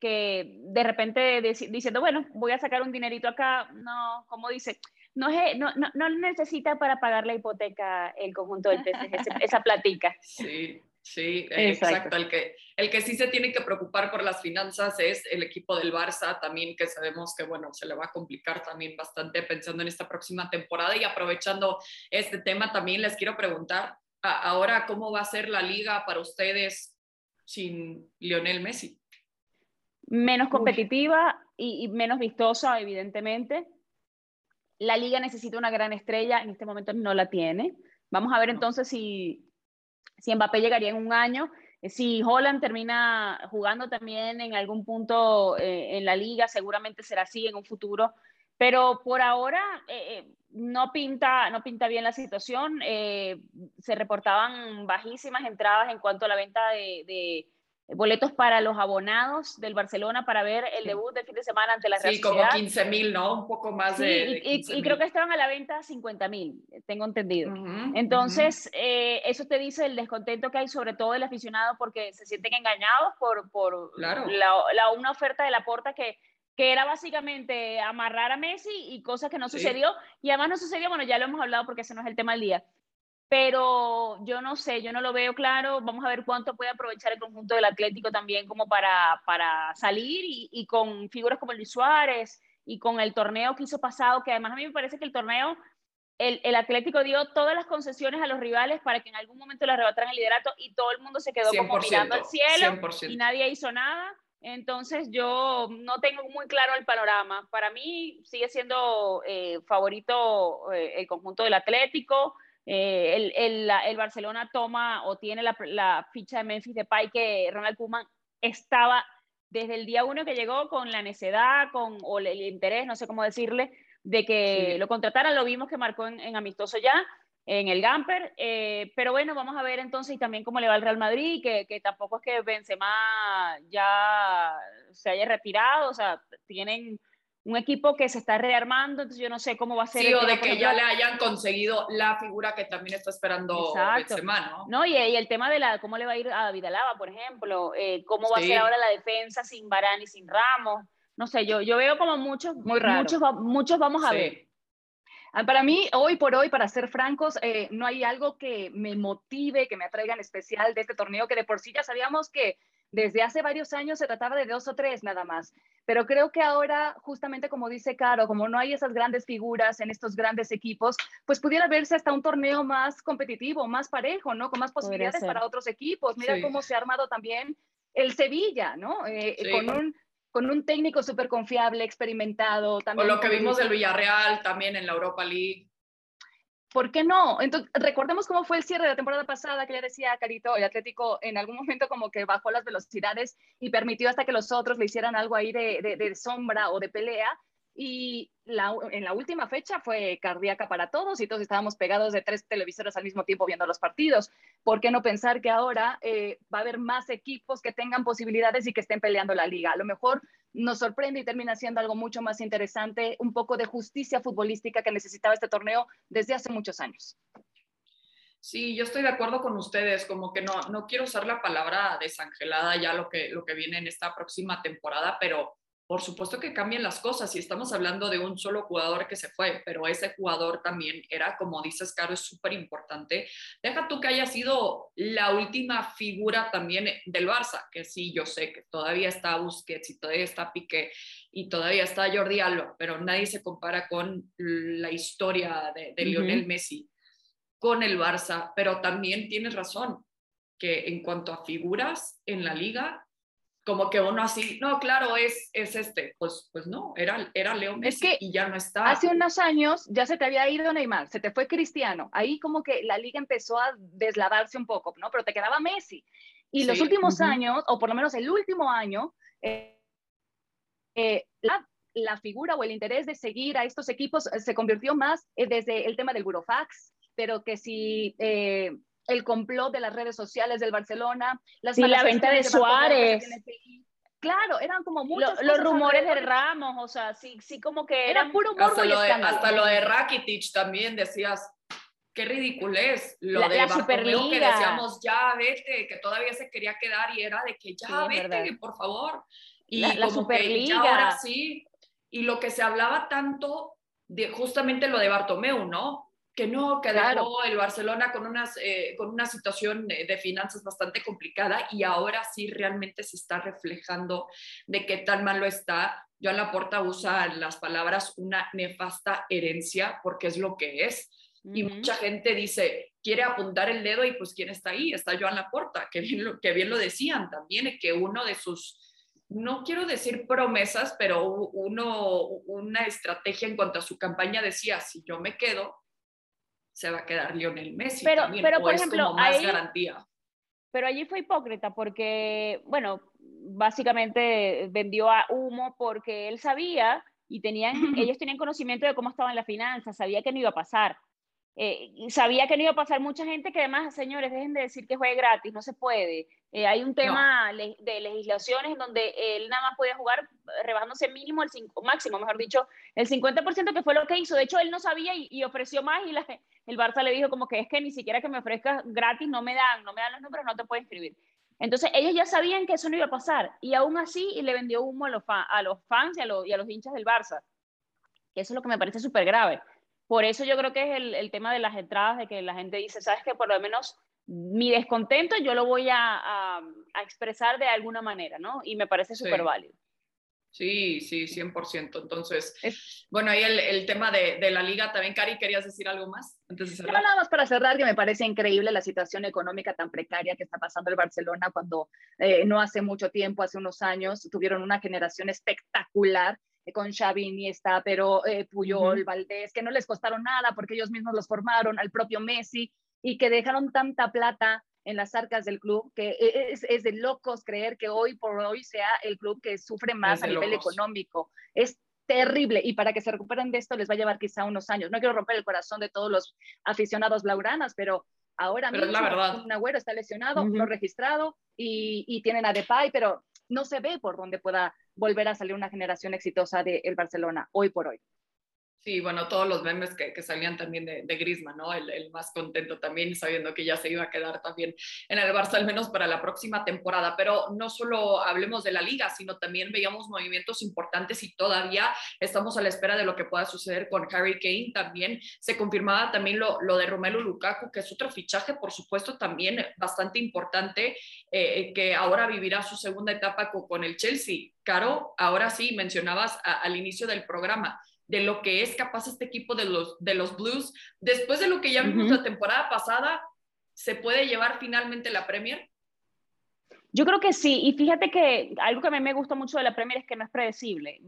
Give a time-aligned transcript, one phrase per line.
[0.00, 4.80] que de repente diciendo, bueno, voy a sacar un dinerito acá, no, como dice,
[5.14, 9.60] no, es, no, no, no necesita para pagar la hipoteca el conjunto del PSG, esa
[9.62, 10.14] platica.
[10.20, 11.86] Sí, sí, exacto.
[11.86, 12.16] exacto.
[12.16, 15.76] El, que, el que sí se tiene que preocupar por las finanzas es el equipo
[15.76, 19.82] del Barça también, que sabemos que, bueno, se le va a complicar también bastante pensando
[19.82, 21.78] en esta próxima temporada y aprovechando
[22.10, 26.94] este tema también les quiero preguntar ahora cómo va a ser la liga para ustedes
[27.44, 29.00] sin Lionel Messi
[30.10, 33.66] menos competitiva y, y, menos vistosa, evidentemente.
[34.80, 37.76] La liga necesita una gran estrella, en este momento no la tiene.
[38.10, 39.46] Vamos a ver entonces si,
[40.18, 45.98] si Mbappé llegaría en un año, si Holland termina jugando también en algún punto eh,
[45.98, 48.14] en la liga, seguramente será así en un futuro.
[48.56, 52.80] Pero por ahora eh, no, pinta, no pinta bien la situación.
[52.82, 53.38] Eh,
[53.78, 57.46] se reportaban bajísimas entradas en cuanto a la venta de, de
[57.94, 61.88] boletos para los abonados del Barcelona para ver el debut del fin de semana ante
[61.88, 63.42] la Real Sí, como 15 mil, ¿no?
[63.42, 66.28] Un poco más sí, de, de y, y, creo que estaban a la venta 50
[66.28, 67.52] mil, tengo entendido.
[67.52, 68.80] Uh -huh, Entonces, uh -huh.
[68.80, 72.54] eh, eso te dice el descontento que hay sobre todo el aficionado porque se sienten
[72.54, 74.26] engañados por, por claro.
[74.26, 76.18] la, la, una oferta de la porta que
[76.56, 79.88] que era básicamente amarrar a Messi y cosa que no sucedió.
[79.92, 80.18] Sí.
[80.22, 82.32] Y además no sucedió, bueno, ya lo hemos hablado porque ese no es el tema
[82.32, 82.64] del día
[83.30, 85.80] pero yo no sé, yo no lo veo claro.
[85.80, 90.24] Vamos a ver cuánto puede aprovechar el conjunto del Atlético también como para, para salir
[90.24, 94.32] y, y, con figuras como Luis Suárez y con el torneo que hizo pasado, que
[94.32, 95.56] además a mí me parece que el torneo,
[96.18, 99.64] el, el Atlético dio todas las concesiones a los rivales para que en algún momento
[99.64, 103.12] le arrebataran el liderato y todo el mundo se quedó como mirando al cielo 100%.
[103.12, 104.12] y nadie hizo nada.
[104.40, 107.46] Entonces yo no tengo muy claro el panorama.
[107.52, 112.34] Para mí sigue siendo eh, favorito eh, el conjunto del Atlético.
[112.66, 117.48] Eh, el, el, el, Barcelona toma o tiene la, la, ficha de Memphis Depay que
[117.52, 118.06] Ronald Koeman
[118.40, 119.04] estaba
[119.48, 123.06] desde el día uno que llegó con la necedad, con o el interés, no sé
[123.06, 123.72] cómo decirle,
[124.04, 124.78] de que sí.
[124.78, 125.34] lo contrataran.
[125.34, 127.04] Lo vimos que marcó en, en amistoso ya
[127.46, 130.74] en el Gamper, eh, pero bueno, vamos a ver entonces y también cómo le va
[130.74, 132.94] al Real Madrid, que, que, tampoco es que Benzema
[133.68, 134.54] ya
[134.92, 137.00] se haya retirado, o sea, tienen
[137.44, 140.02] un equipo que se está rearmando, entonces yo no sé cómo va a ser.
[140.04, 143.72] Sí, o de que ya le hayan conseguido la figura que también está esperando.
[143.96, 144.66] Benzema, ¿no?
[144.68, 146.96] No, y, y, el tema de la, cómo le va a ir a David Alaba,
[146.98, 148.44] por ejemplo, eh, cómo va sí.
[148.44, 150.84] a ser ahora la defensa sin Barán y sin Ramos,
[151.16, 152.98] no sé, yo, yo veo como muchos, Muy raro.
[153.02, 154.16] muchos, muchos vamos a Sí.
[154.16, 154.46] ver.
[155.32, 158.96] Ah, Para mí, hoy por hoy, para ser francos, eh, no hay algo que me
[158.96, 162.30] motive, que me atraiga en especial de este torneo, que de por sí ya sabíamos
[162.30, 162.58] que
[162.92, 165.54] desde hace varios años se trataba de dos o tres nada más.
[165.86, 169.90] Pero creo que ahora, justamente como dice Caro, como no hay esas grandes figuras en
[169.90, 174.50] estos grandes equipos, pues pudiera verse hasta un torneo más competitivo, más parejo, ¿no?
[174.50, 176.16] Con más posibilidades para otros equipos.
[176.16, 176.42] Mira Sí.
[176.42, 177.56] cómo se ha armado también
[177.94, 179.06] el Sevilla, ¿no?
[179.06, 179.50] Eh, Sí.
[179.50, 179.94] Con un
[180.32, 182.74] con un técnico súper confiable, experimentado.
[182.74, 185.69] O También lo que vimos del Villarreal también en la Europa League.
[186.72, 187.40] ¿Por qué no?
[187.40, 190.62] Entonces, recordemos cómo fue el cierre de la temporada pasada, que ya decía Carito, el
[190.62, 194.78] Atlético en algún momento como que bajó las velocidades y permitió hasta que los otros
[194.78, 197.28] le hicieran algo ahí de, de- de sombra o de pelea.
[197.74, 202.20] Y la- en la última fecha fue cardíaca para todos y todos estábamos pegados de
[202.20, 204.30] tres televisores al mismo tiempo viendo los partidos.
[204.64, 208.66] ¿Por qué no pensar que ahora eh, va a haber más equipos que tengan posibilidades
[208.66, 209.70] y que estén peleando la liga?
[209.70, 210.20] A lo mejor
[210.52, 214.90] nos sorprende y termina siendo algo mucho más interesante, un poco de justicia futbolística que
[214.90, 217.16] necesitaba este torneo desde hace muchos años.
[218.40, 221.98] Sí, yo estoy de acuerdo con ustedes, como que no, no quiero usar la palabra
[222.00, 225.58] desangelada ya lo que, lo que viene en esta próxima temporada, pero
[225.90, 229.28] por supuesto que cambian las cosas y estamos hablando de un solo jugador que se
[229.30, 233.26] fue, pero ese jugador también era, como dices, Caro, es súper importante.
[233.60, 238.52] Deja tú que haya sido la última figura también del Barça, que sí, yo sé
[238.52, 240.92] que todavía está Busquets y todavía está Piqué
[241.32, 245.92] y todavía está Jordi Alba, pero nadie se compara con la historia de.
[246.04, 246.88] Lionel Messi
[247.58, 250.04] con el Barça, pero también tienes razón,
[250.56, 253.04] que en cuanto a figuras en la liga,
[253.64, 257.76] como que uno así, no, claro, es, es este, pues, pues no, era, era Leo
[257.76, 258.90] Messi que y ya no está.
[258.90, 262.08] Hace unos años ya se te había ido Neymar, se te fue Cristiano.
[262.12, 265.10] Ahí como que la liga empezó a deslavarse un poco, ¿no?
[265.10, 266.04] Pero te quedaba Messi.
[266.50, 269.78] Y los últimos años, o por lo menos el último año, eh,
[270.94, 274.94] eh, la, la figura o el interés de seguir a estos equipos eh, se convirtió
[274.94, 278.16] más eh, desde el tema del burofax, pero que si
[279.08, 283.24] el complot de las redes sociales del Barcelona, las Sí, la venta de Suárez.
[284.20, 286.14] Claro, eran como muchas Lo- los rumores de.
[286.16, 289.12] Ramos, o sea, sí, sí como que Era eran puro morbo hasta y lo, de,
[289.12, 291.50] hasta lo de Rakitic también decías,
[292.12, 294.50] qué ridiculez, lo La- de la Bartomeu que Superliga.
[294.50, 298.56] decíamos, ya vete, que todavía se quería quedar y era de que ya Sí, vete,
[298.60, 299.24] por favor.
[299.66, 300.74] Y La- la como que Superliga.
[300.84, 301.66] ya ahora sí,
[302.10, 303.72] y lo que se hablaba tanto
[304.06, 306.09] de justamente lo de Bartomeu, ¿no?
[306.34, 307.20] Que no, que Claro.
[307.22, 311.82] dejó el Barcelona con, unas, eh, con una situación de, de finanzas bastante complicada y
[311.82, 314.26] ahora sí realmente se está reflejando
[314.66, 316.06] de qué tan malo está.
[316.22, 321.10] Joan Laporta usa las palabras una nefasta herencia porque es lo que es.
[321.42, 321.74] Y Ujú.
[321.76, 324.92] mucha gente dice, quiere apuntar el dedo y pues ¿quién está ahí?
[324.92, 328.78] Está Joan Laporta, que bien lo, que bien lo decían también, que uno de sus,
[329.30, 335.02] no quiero decir promesas, pero uno, una estrategia en cuanto a su campaña decía, si
[335.04, 335.74] yo me quedo,
[336.72, 339.36] se va a quedar Lionel Messi Pero- también, pero, o por es ejemplo, como más
[339.36, 340.06] ahí- garantía.
[340.72, 347.72] Pero allí fue hipócrita porque, bueno, básicamente vendió a humo porque él sabía y tenían,
[348.08, 350.96] ellos tenían conocimiento de cómo estaban las finanzas, sabía que no iba a pasar.
[351.62, 354.62] Eh, y sabía que no iba a pasar mucha gente que además, señores, dejen de
[354.62, 356.26] decir que juegue gratis, no se puede.
[356.52, 360.62] Eh, hay un tema le- de legislaciones en donde él nada más podía jugar eh,
[360.64, 364.36] rebajándose mínimo el cinco, máximo, mejor dicho, el 50% que fue lo que hizo.
[364.36, 366.24] De hecho, él no sabía y, y ofreció más y la-
[366.66, 369.42] el Barça le dijo como que es que ni siquiera que me ofrezcas gratis no
[369.42, 371.14] me dan, no me dan los números, no te puedes inscribir.
[371.58, 374.80] Entonces ellos ya sabían que eso no iba a pasar y aún así le vendió
[374.82, 377.42] humo a los, a los fans y a, los- y a los hinchas del Barça.
[378.34, 379.60] Que eso es lo que me parece súper grave.
[380.10, 382.54] Por eso yo creo que es el, el tema de las entradas, de que la
[382.54, 386.62] gente dice, sabes que por lo menos mi descontento yo lo voy a, a-
[386.94, 388.60] a expresar de alguna manera, ¿no?
[388.64, 389.22] Y me parece Sí.
[389.22, 389.72] súper válido.
[390.50, 392.02] Sí, sí, 100%.
[392.02, 392.56] Entonces,
[393.08, 395.14] bueno, ahí el, tema de, la liga también.
[395.14, 397.00] Cari, ¿querías decir algo más antes de cerrar?
[397.04, 400.58] nada más para cerrar, que me parece increíble la situación económica tan precaria que está
[400.58, 405.28] pasando el Barcelona cuando eh, no hace mucho tiempo, hace unos años, tuvieron una generación
[405.28, 406.36] espectacular
[406.72, 411.14] con Xavi Iniesta, pero eh, Puyol, Valdés, que no les costaron nada porque ellos mismos
[411.14, 415.92] los formaron, al propio Messi, y que dejaron tanta plata en las arcas del club,
[415.94, 419.58] que e, es, es, de locos creer que hoy por hoy sea el club que
[419.58, 421.30] sufre más a nivel económico.
[421.54, 424.68] Es terrible y para que se recuperen de esto les va a llevar quizá unos
[424.70, 424.90] años.
[424.90, 428.04] No quiero romper el corazón de todos los aficionados blaugranas, pero
[428.36, 433.22] ahora pero mismo un Agüero está lesionado, no registrado y, y, tienen a Depay, pero
[433.48, 437.48] no se ve por dónde pueda volver a salir una generación exitosa del el Barcelona
[437.52, 438.00] hoy por hoy.
[438.82, 441.70] Sí, bueno, todos los memes que, que salían también de, de Griezmann, ¿no?
[441.74, 444.74] El, más contento también, sabiendo que ya se iba a quedar también
[445.06, 447.14] en el Barça, al menos para la próxima temporada.
[447.14, 452.56] Pero no solo hablemos de la liga, sino también veíamos movimientos importantes y todavía estamos
[452.56, 454.70] a la espera de lo que pueda suceder con Harry Kane.
[454.72, 459.18] También se confirmaba también lo, lo de Romelu Lukaku, que es otro fichaje, por supuesto,
[459.18, 460.96] también bastante importante,
[461.30, 464.52] eh, que ahora vivirá su segunda etapa con, con el Chelsea.
[464.62, 467.78] Caro, ahora sí, mencionabas al inicio del programa
[468.10, 470.74] de lo que es capaz este equipo de los, de los Blues.
[471.00, 473.22] Después de lo que ya vimos la temporada pasada,
[473.72, 475.70] ¿se puede llevar finalmente la Premier?
[476.92, 479.64] Yo creo que sí, y fíjate que algo que a mí me gusta mucho de
[479.64, 481.00] la Premier es que no es predecible.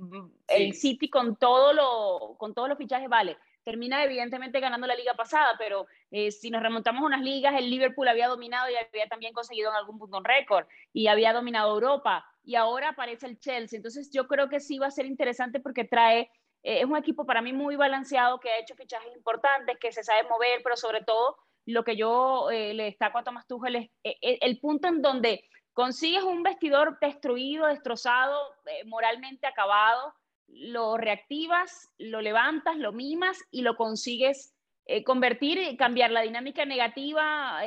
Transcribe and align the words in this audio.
El 0.46 0.74
City 0.74 1.11
con, 1.11 1.34
todo 1.34 1.72
lo, 1.72 2.36
con 2.38 2.55
todos 2.55 2.68
los 2.68 2.78
fichajes, 2.78 3.09
vale, 3.09 3.36
termina 3.64 4.05
evidentemente 4.05 4.61
ganando 4.61 4.86
la 4.86 4.94
liga 4.94 5.14
pasada, 5.14 5.57
pero 5.59 5.86
eh, 6.12 6.30
si 6.30 6.50
nos 6.50 6.62
remontamos 6.62 7.03
a 7.03 7.07
unas 7.07 7.22
ligas, 7.22 7.57
el 7.59 7.68
Liverpool 7.68 8.07
había 8.07 8.28
dominado 8.28 8.70
y 8.70 8.76
había 8.76 9.09
también 9.09 9.32
conseguido 9.32 9.70
en 9.70 9.76
algún 9.76 9.98
punto 9.98 10.18
un 10.18 10.24
récord 10.24 10.66
y 10.92 11.09
había 11.09 11.32
dominado 11.32 11.74
Europa 11.74 12.24
y 12.44 12.55
ahora 12.55 12.90
aparece 12.90 13.26
el 13.26 13.40
Chelsea. 13.40 13.76
Entonces 13.76 14.12
yo 14.12 14.28
creo 14.28 14.48
que 14.48 14.61
sí 14.61 14.78
va 14.78 14.86
a 14.86 14.92
ser 14.92 15.07
interesante 15.07 15.59
porque 15.59 15.82
trae 15.82 16.30
eh, 16.63 16.81
es 16.81 16.85
un 16.85 16.97
equipo 16.97 17.27
para 17.27 17.43
mí 17.43 17.53
muy 17.53 17.77
balanceado, 17.77 18.39
que 18.39 18.51
ha 18.51 18.59
hecho 18.59 18.75
fichajes 18.75 19.15
importantes, 19.15 19.79
que 19.79 19.93
se 19.93 20.05
sabe 20.05 20.29
mover, 20.29 20.61
pero 20.63 20.77
sobre 20.77 21.03
todo 21.03 21.37
lo 21.67 21.85
que 21.85 21.97
yo 21.97 22.51
eh, 22.51 22.75
le 22.75 22.85
destaco 22.85 23.19
a 23.19 23.25
Tomás 23.25 23.47
Tuchel 23.47 23.77
es 23.77 23.91
eh, 24.05 24.39
el 24.41 24.59
punto 24.59 24.89
en 24.89 25.03
donde 25.03 25.45
consigues 25.73 26.23
un 26.23 26.43
vestidor 26.43 26.99
destruido, 27.01 27.67
destrozado, 27.67 28.39
moralmente 28.87 29.47
acabado, 29.47 30.13
lo 30.49 30.99
reactivas, 30.99 31.95
lo 31.99 32.21
levantas, 32.21 32.77
lo 32.77 32.93
mimas 32.93 33.39
y 33.51 33.63
lo 33.63 33.77
consigues 33.77 34.55
convertir 35.07 35.57
y 35.59 35.77
cambiar 35.79 36.11
la 36.11 36.21
dinámica 36.21 36.67
negativa, 36.67 37.63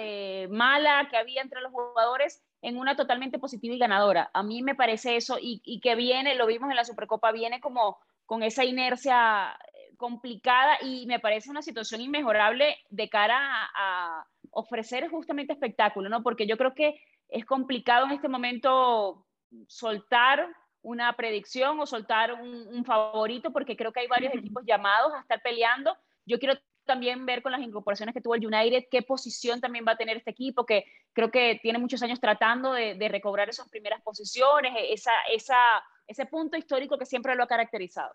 mala 0.50 1.08
que 1.10 1.18
había 1.18 1.42
entre 1.42 1.62
los 1.62 1.72
jugadores 1.72 2.44
en 2.62 2.78
una 2.78 2.96
totalmente 2.96 3.40
positiva 3.40 3.74
y 3.74 3.80
ganadora. 3.80 4.30
A 4.34 4.44
mí 4.44 4.62
me 4.62 4.76
parece 4.76 5.16
eso 5.16 5.40
y, 5.42 5.62
y 5.64 5.80
que 5.80 5.96
viene, 5.96 6.36
lo 6.36 6.46
vimos 6.46 6.70
en 6.70 6.76
la 6.76 6.86
Supercopa, 6.86 7.32
viene 7.32 7.60
como 7.60 7.98
con 8.26 8.44
esa 8.44 8.64
inercia 8.64 9.52
eh, 9.52 9.96
complicada 9.98 10.78
y 10.82 11.06
me 11.06 11.20
parece 11.20 11.50
una 11.50 11.62
situación 11.62 12.02
inmejorable 12.02 12.78
de 12.90 13.10
cara 13.10 13.38
a, 13.76 14.26
ofrecer 14.58 15.10
justamente 15.10 15.52
espectáculo, 15.52 16.08
¿no? 16.08 16.24
Porque 16.24 16.48
yo 16.48 16.56
creo 16.56 16.74
que 16.74 16.98
es 17.28 17.44
complicado 17.44 18.06
en 18.06 18.14
este 18.14 18.30
momento 18.30 19.26
soltar 19.68 20.48
una 20.82 21.12
predicción 21.18 21.78
o 21.82 21.86
soltar 21.86 22.32
un, 22.42 22.86
favorito, 22.86 23.52
porque 23.52 23.76
creo 23.76 23.92
que 23.92 24.00
hay 24.00 24.08
varios 24.08 24.34
equipos 24.34 24.64
llamados 24.66 25.14
a 25.14 25.20
estar 25.20 25.42
peleando. 25.42 25.98
Yo 26.26 26.40
quiero 26.40 26.58
también 26.86 27.26
ver 27.26 27.42
con 27.42 27.52
las 27.52 27.62
incorporaciones 27.62 28.14
que 28.14 28.22
tuvo 28.22 28.36
el 28.36 28.46
United, 28.46 28.86
qué 28.90 29.02
posición 29.02 29.60
también 29.60 29.86
va 29.88 29.94
a 29.94 29.98
tener 29.98 30.18
este 30.18 30.32
equipo, 30.32 30.66
que 30.66 30.86
creo 31.14 31.32
que 31.32 31.60
tiene 31.62 31.80
muchos 31.80 32.02
años 32.04 32.20
tratando 32.20 32.74
de, 32.74 32.96
recobrar 33.10 33.50
esas 33.50 33.70
primeras 33.70 34.02
posiciones, 34.02 34.74
esa, 34.90 35.12
esa 35.34 35.58
ese 36.08 36.26
punto 36.26 36.58
histórico 36.58 36.98
que 36.98 37.06
siempre 37.06 37.36
lo 37.36 37.44
ha 37.44 37.48
caracterizado. 37.48 38.14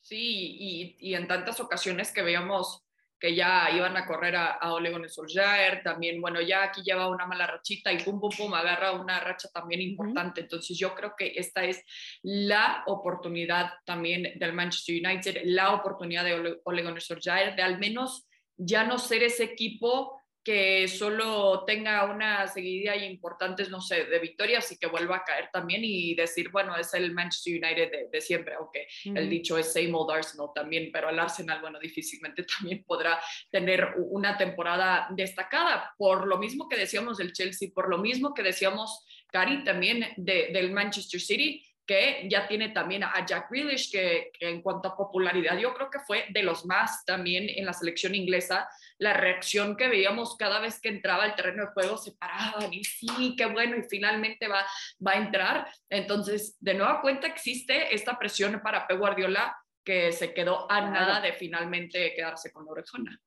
Sí, 0.00 0.56
y, 0.58 0.96
y 1.00 1.14
en 1.14 1.26
tantas 1.26 1.60
ocasiones 1.60 2.12
que 2.12 2.22
veíamos 2.22 2.83
que 3.24 3.34
ya 3.34 3.70
iban 3.74 3.96
a 3.96 4.04
correr 4.04 4.36
a, 4.36 4.50
a 4.60 4.74
Ole 4.74 5.08
Solskjaer, 5.08 5.82
también, 5.82 6.20
bueno, 6.20 6.42
ya 6.42 6.64
aquí 6.64 6.82
lleva 6.82 7.08
una 7.08 7.24
mala 7.24 7.46
rachita 7.46 7.90
y 7.90 8.02
pum, 8.02 8.20
pum, 8.20 8.28
pum, 8.36 8.52
agarra 8.52 8.92
una 8.92 9.18
racha 9.18 9.48
también 9.48 9.80
importante. 9.80 10.42
Entonces 10.42 10.78
yo 10.78 10.94
creo 10.94 11.14
que 11.16 11.32
esta 11.34 11.64
es 11.64 11.82
la 12.20 12.84
oportunidad 12.86 13.70
también 13.86 14.38
del 14.38 14.52
Manchester 14.52 14.96
United, 15.02 15.40
la 15.44 15.72
oportunidad 15.72 16.22
de 16.22 16.34
Ole, 16.34 16.60
Ole 16.64 17.00
Solskjaer 17.00 17.56
de 17.56 17.62
al 17.62 17.78
menos 17.78 18.28
ya 18.58 18.84
no 18.84 18.98
ser 18.98 19.22
ese 19.22 19.44
equipo 19.44 20.20
que 20.44 20.86
solo 20.88 21.64
tenga 21.64 22.04
una 22.04 22.46
seguidilla 22.46 22.94
importantes, 22.96 23.70
no 23.70 23.80
sé, 23.80 24.04
de 24.04 24.18
victorias 24.18 24.70
y 24.70 24.78
que 24.78 24.86
vuelva 24.86 25.16
a 25.16 25.24
caer 25.24 25.48
también 25.50 25.80
y 25.82 26.14
decir, 26.14 26.50
bueno, 26.50 26.76
es 26.76 26.92
el 26.92 27.12
Manchester 27.12 27.54
United 27.54 28.10
de, 28.12 28.20
siempre, 28.20 28.54
aunque 28.54 28.86
el 29.06 29.30
dicho 29.30 29.56
es 29.56 29.72
same 29.72 29.92
old 29.94 30.10
Arsenal 30.10 30.50
también, 30.54 30.90
pero 30.92 31.08
el 31.08 31.18
Arsenal, 31.18 31.62
bueno, 31.62 31.78
difícilmente 31.82 32.44
también 32.44 32.84
podrá 32.84 33.18
tener 33.50 33.94
una 33.96 34.36
temporada 34.36 35.08
destacada, 35.10 35.94
por 35.96 36.26
lo 36.26 36.36
mismo 36.36 36.68
que 36.68 36.76
decíamos 36.76 37.16
del 37.16 37.32
Chelsea, 37.32 37.70
por 37.74 37.88
lo 37.88 37.96
mismo 37.96 38.34
que 38.34 38.42
decíamos, 38.42 39.06
Cari, 39.32 39.64
también 39.64 40.12
del 40.16 40.72
Manchester 40.72 41.20
City, 41.20 41.64
que 41.86 42.26
ya 42.30 42.46
tiene 42.48 42.70
también 42.70 43.04
a 43.04 43.24
Jack 43.26 43.50
Grealish, 43.50 43.90
que, 43.90 44.30
en 44.40 44.62
cuanto 44.62 44.88
a 44.88 44.96
popularidad 44.96 45.58
yo 45.58 45.74
creo 45.74 45.90
que 45.90 45.98
fue 46.00 46.24
de 46.30 46.42
los 46.42 46.64
más 46.64 47.04
también 47.04 47.46
en 47.48 47.66
la 47.66 47.72
selección 47.72 48.14
inglesa, 48.14 48.68
la 49.04 49.12
reacción 49.12 49.76
que 49.76 49.86
veíamos 49.86 50.34
cada 50.36 50.58
vez 50.58 50.80
que 50.80 50.88
entraba 50.88 51.24
al 51.24 51.36
terreno 51.36 51.66
de 51.66 51.72
juego, 51.72 51.98
se 51.98 52.12
paraban 52.12 52.72
y 52.72 52.82
sí, 52.82 53.36
qué 53.36 53.46
bueno, 53.46 53.76
y 53.76 53.82
finalmente 53.82 54.48
va, 54.48 54.64
va 55.06 55.12
a 55.12 55.18
entrar. 55.18 55.68
Entonces, 55.90 56.56
de 56.58 56.74
nueva 56.74 57.02
cuenta 57.02 57.26
existe 57.26 57.94
esta 57.94 58.18
presión 58.18 58.60
para 58.62 58.86
Pep 58.86 58.98
Guardiola 58.98 59.56
que 59.84 60.10
se 60.12 60.32
quedó 60.32 60.66
a 60.72 60.80
nada 60.80 61.20
de 61.20 61.34
finalmente 61.34 62.14
quedarse 62.14 62.50
con 62.50 62.64
la 62.64 62.72
orejona. 62.72 63.20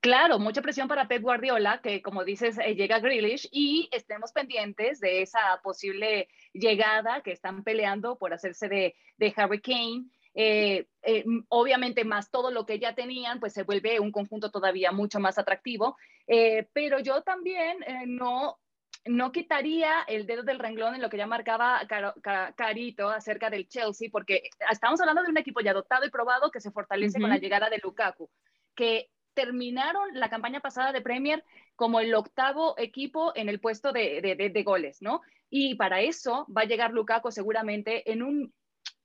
Claro, 0.00 0.38
mucha 0.38 0.62
presión 0.62 0.88
para 0.88 1.08
Pep 1.08 1.20
Guardiola, 1.20 1.80
que 1.82 2.00
como 2.00 2.24
dices, 2.24 2.58
eh, 2.58 2.74
llega 2.74 3.00
Grealish 3.00 3.48
y 3.52 3.88
estemos 3.92 4.32
pendientes 4.32 5.00
de 5.00 5.20
esa 5.20 5.60
posible 5.62 6.28
llegada 6.52 7.22
que 7.22 7.32
están 7.32 7.64
peleando 7.64 8.16
por 8.16 8.32
hacerse 8.32 8.68
de, 8.68 8.94
de 9.18 9.34
Harry 9.36 9.60
Kane. 9.60 10.06
Eh, 10.38 10.86
eh, 11.02 11.24
obviamente 11.48 12.04
más 12.04 12.30
todo 12.30 12.50
lo 12.50 12.66
que 12.66 12.78
ya 12.78 12.94
tenían, 12.94 13.40
pues 13.40 13.54
se 13.54 13.62
vuelve 13.62 14.00
un 14.00 14.12
conjunto 14.12 14.50
todavía 14.50 14.92
mucho 14.92 15.18
más 15.18 15.38
atractivo, 15.38 15.96
pero 16.74 16.98
yo 17.00 17.22
también 17.22 17.78
no, 18.06 18.58
no 19.06 19.32
quitaría 19.32 20.02
el 20.08 20.26
dedo 20.26 20.42
del 20.42 20.58
renglón 20.58 20.94
en 20.94 21.00
lo 21.00 21.08
que 21.08 21.16
ya 21.16 21.26
marcaba 21.26 21.80
Carito 22.54 23.08
acerca 23.08 23.50
del 23.50 23.68
Chelsea, 23.68 24.08
porque 24.10 24.50
estamos 24.70 25.00
hablando 25.00 25.22
de 25.22 25.30
un 25.30 25.38
equipo 25.38 25.60
ya 25.60 25.72
dotado 25.72 26.04
y 26.04 26.10
probado 26.10 26.50
que 26.50 26.60
se 26.60 26.70
fortalece 26.70 27.20
con 27.20 27.30
la 27.30 27.38
llegada 27.38 27.70
de 27.70 27.78
Lukaku, 27.82 28.28
que 28.74 29.08
terminaron 29.34 30.08
la 30.14 30.30
campaña 30.30 30.60
pasada 30.60 30.92
de 30.92 31.02
Premier 31.02 31.44
como 31.76 32.00
el 32.00 32.14
octavo 32.14 32.74
equipo 32.78 33.32
en 33.36 33.48
el 33.48 33.60
puesto 33.60 33.92
de, 33.92 34.62
goles, 34.64 35.02
¿no? 35.02 35.22
Y 35.50 35.76
para 35.76 36.00
eso 36.00 36.46
va 36.54 36.62
a 36.62 36.66
llegar 36.66 36.92
Lukaku 36.92 37.30
seguramente 37.30 38.10
en 38.10 38.22
un, 38.22 38.52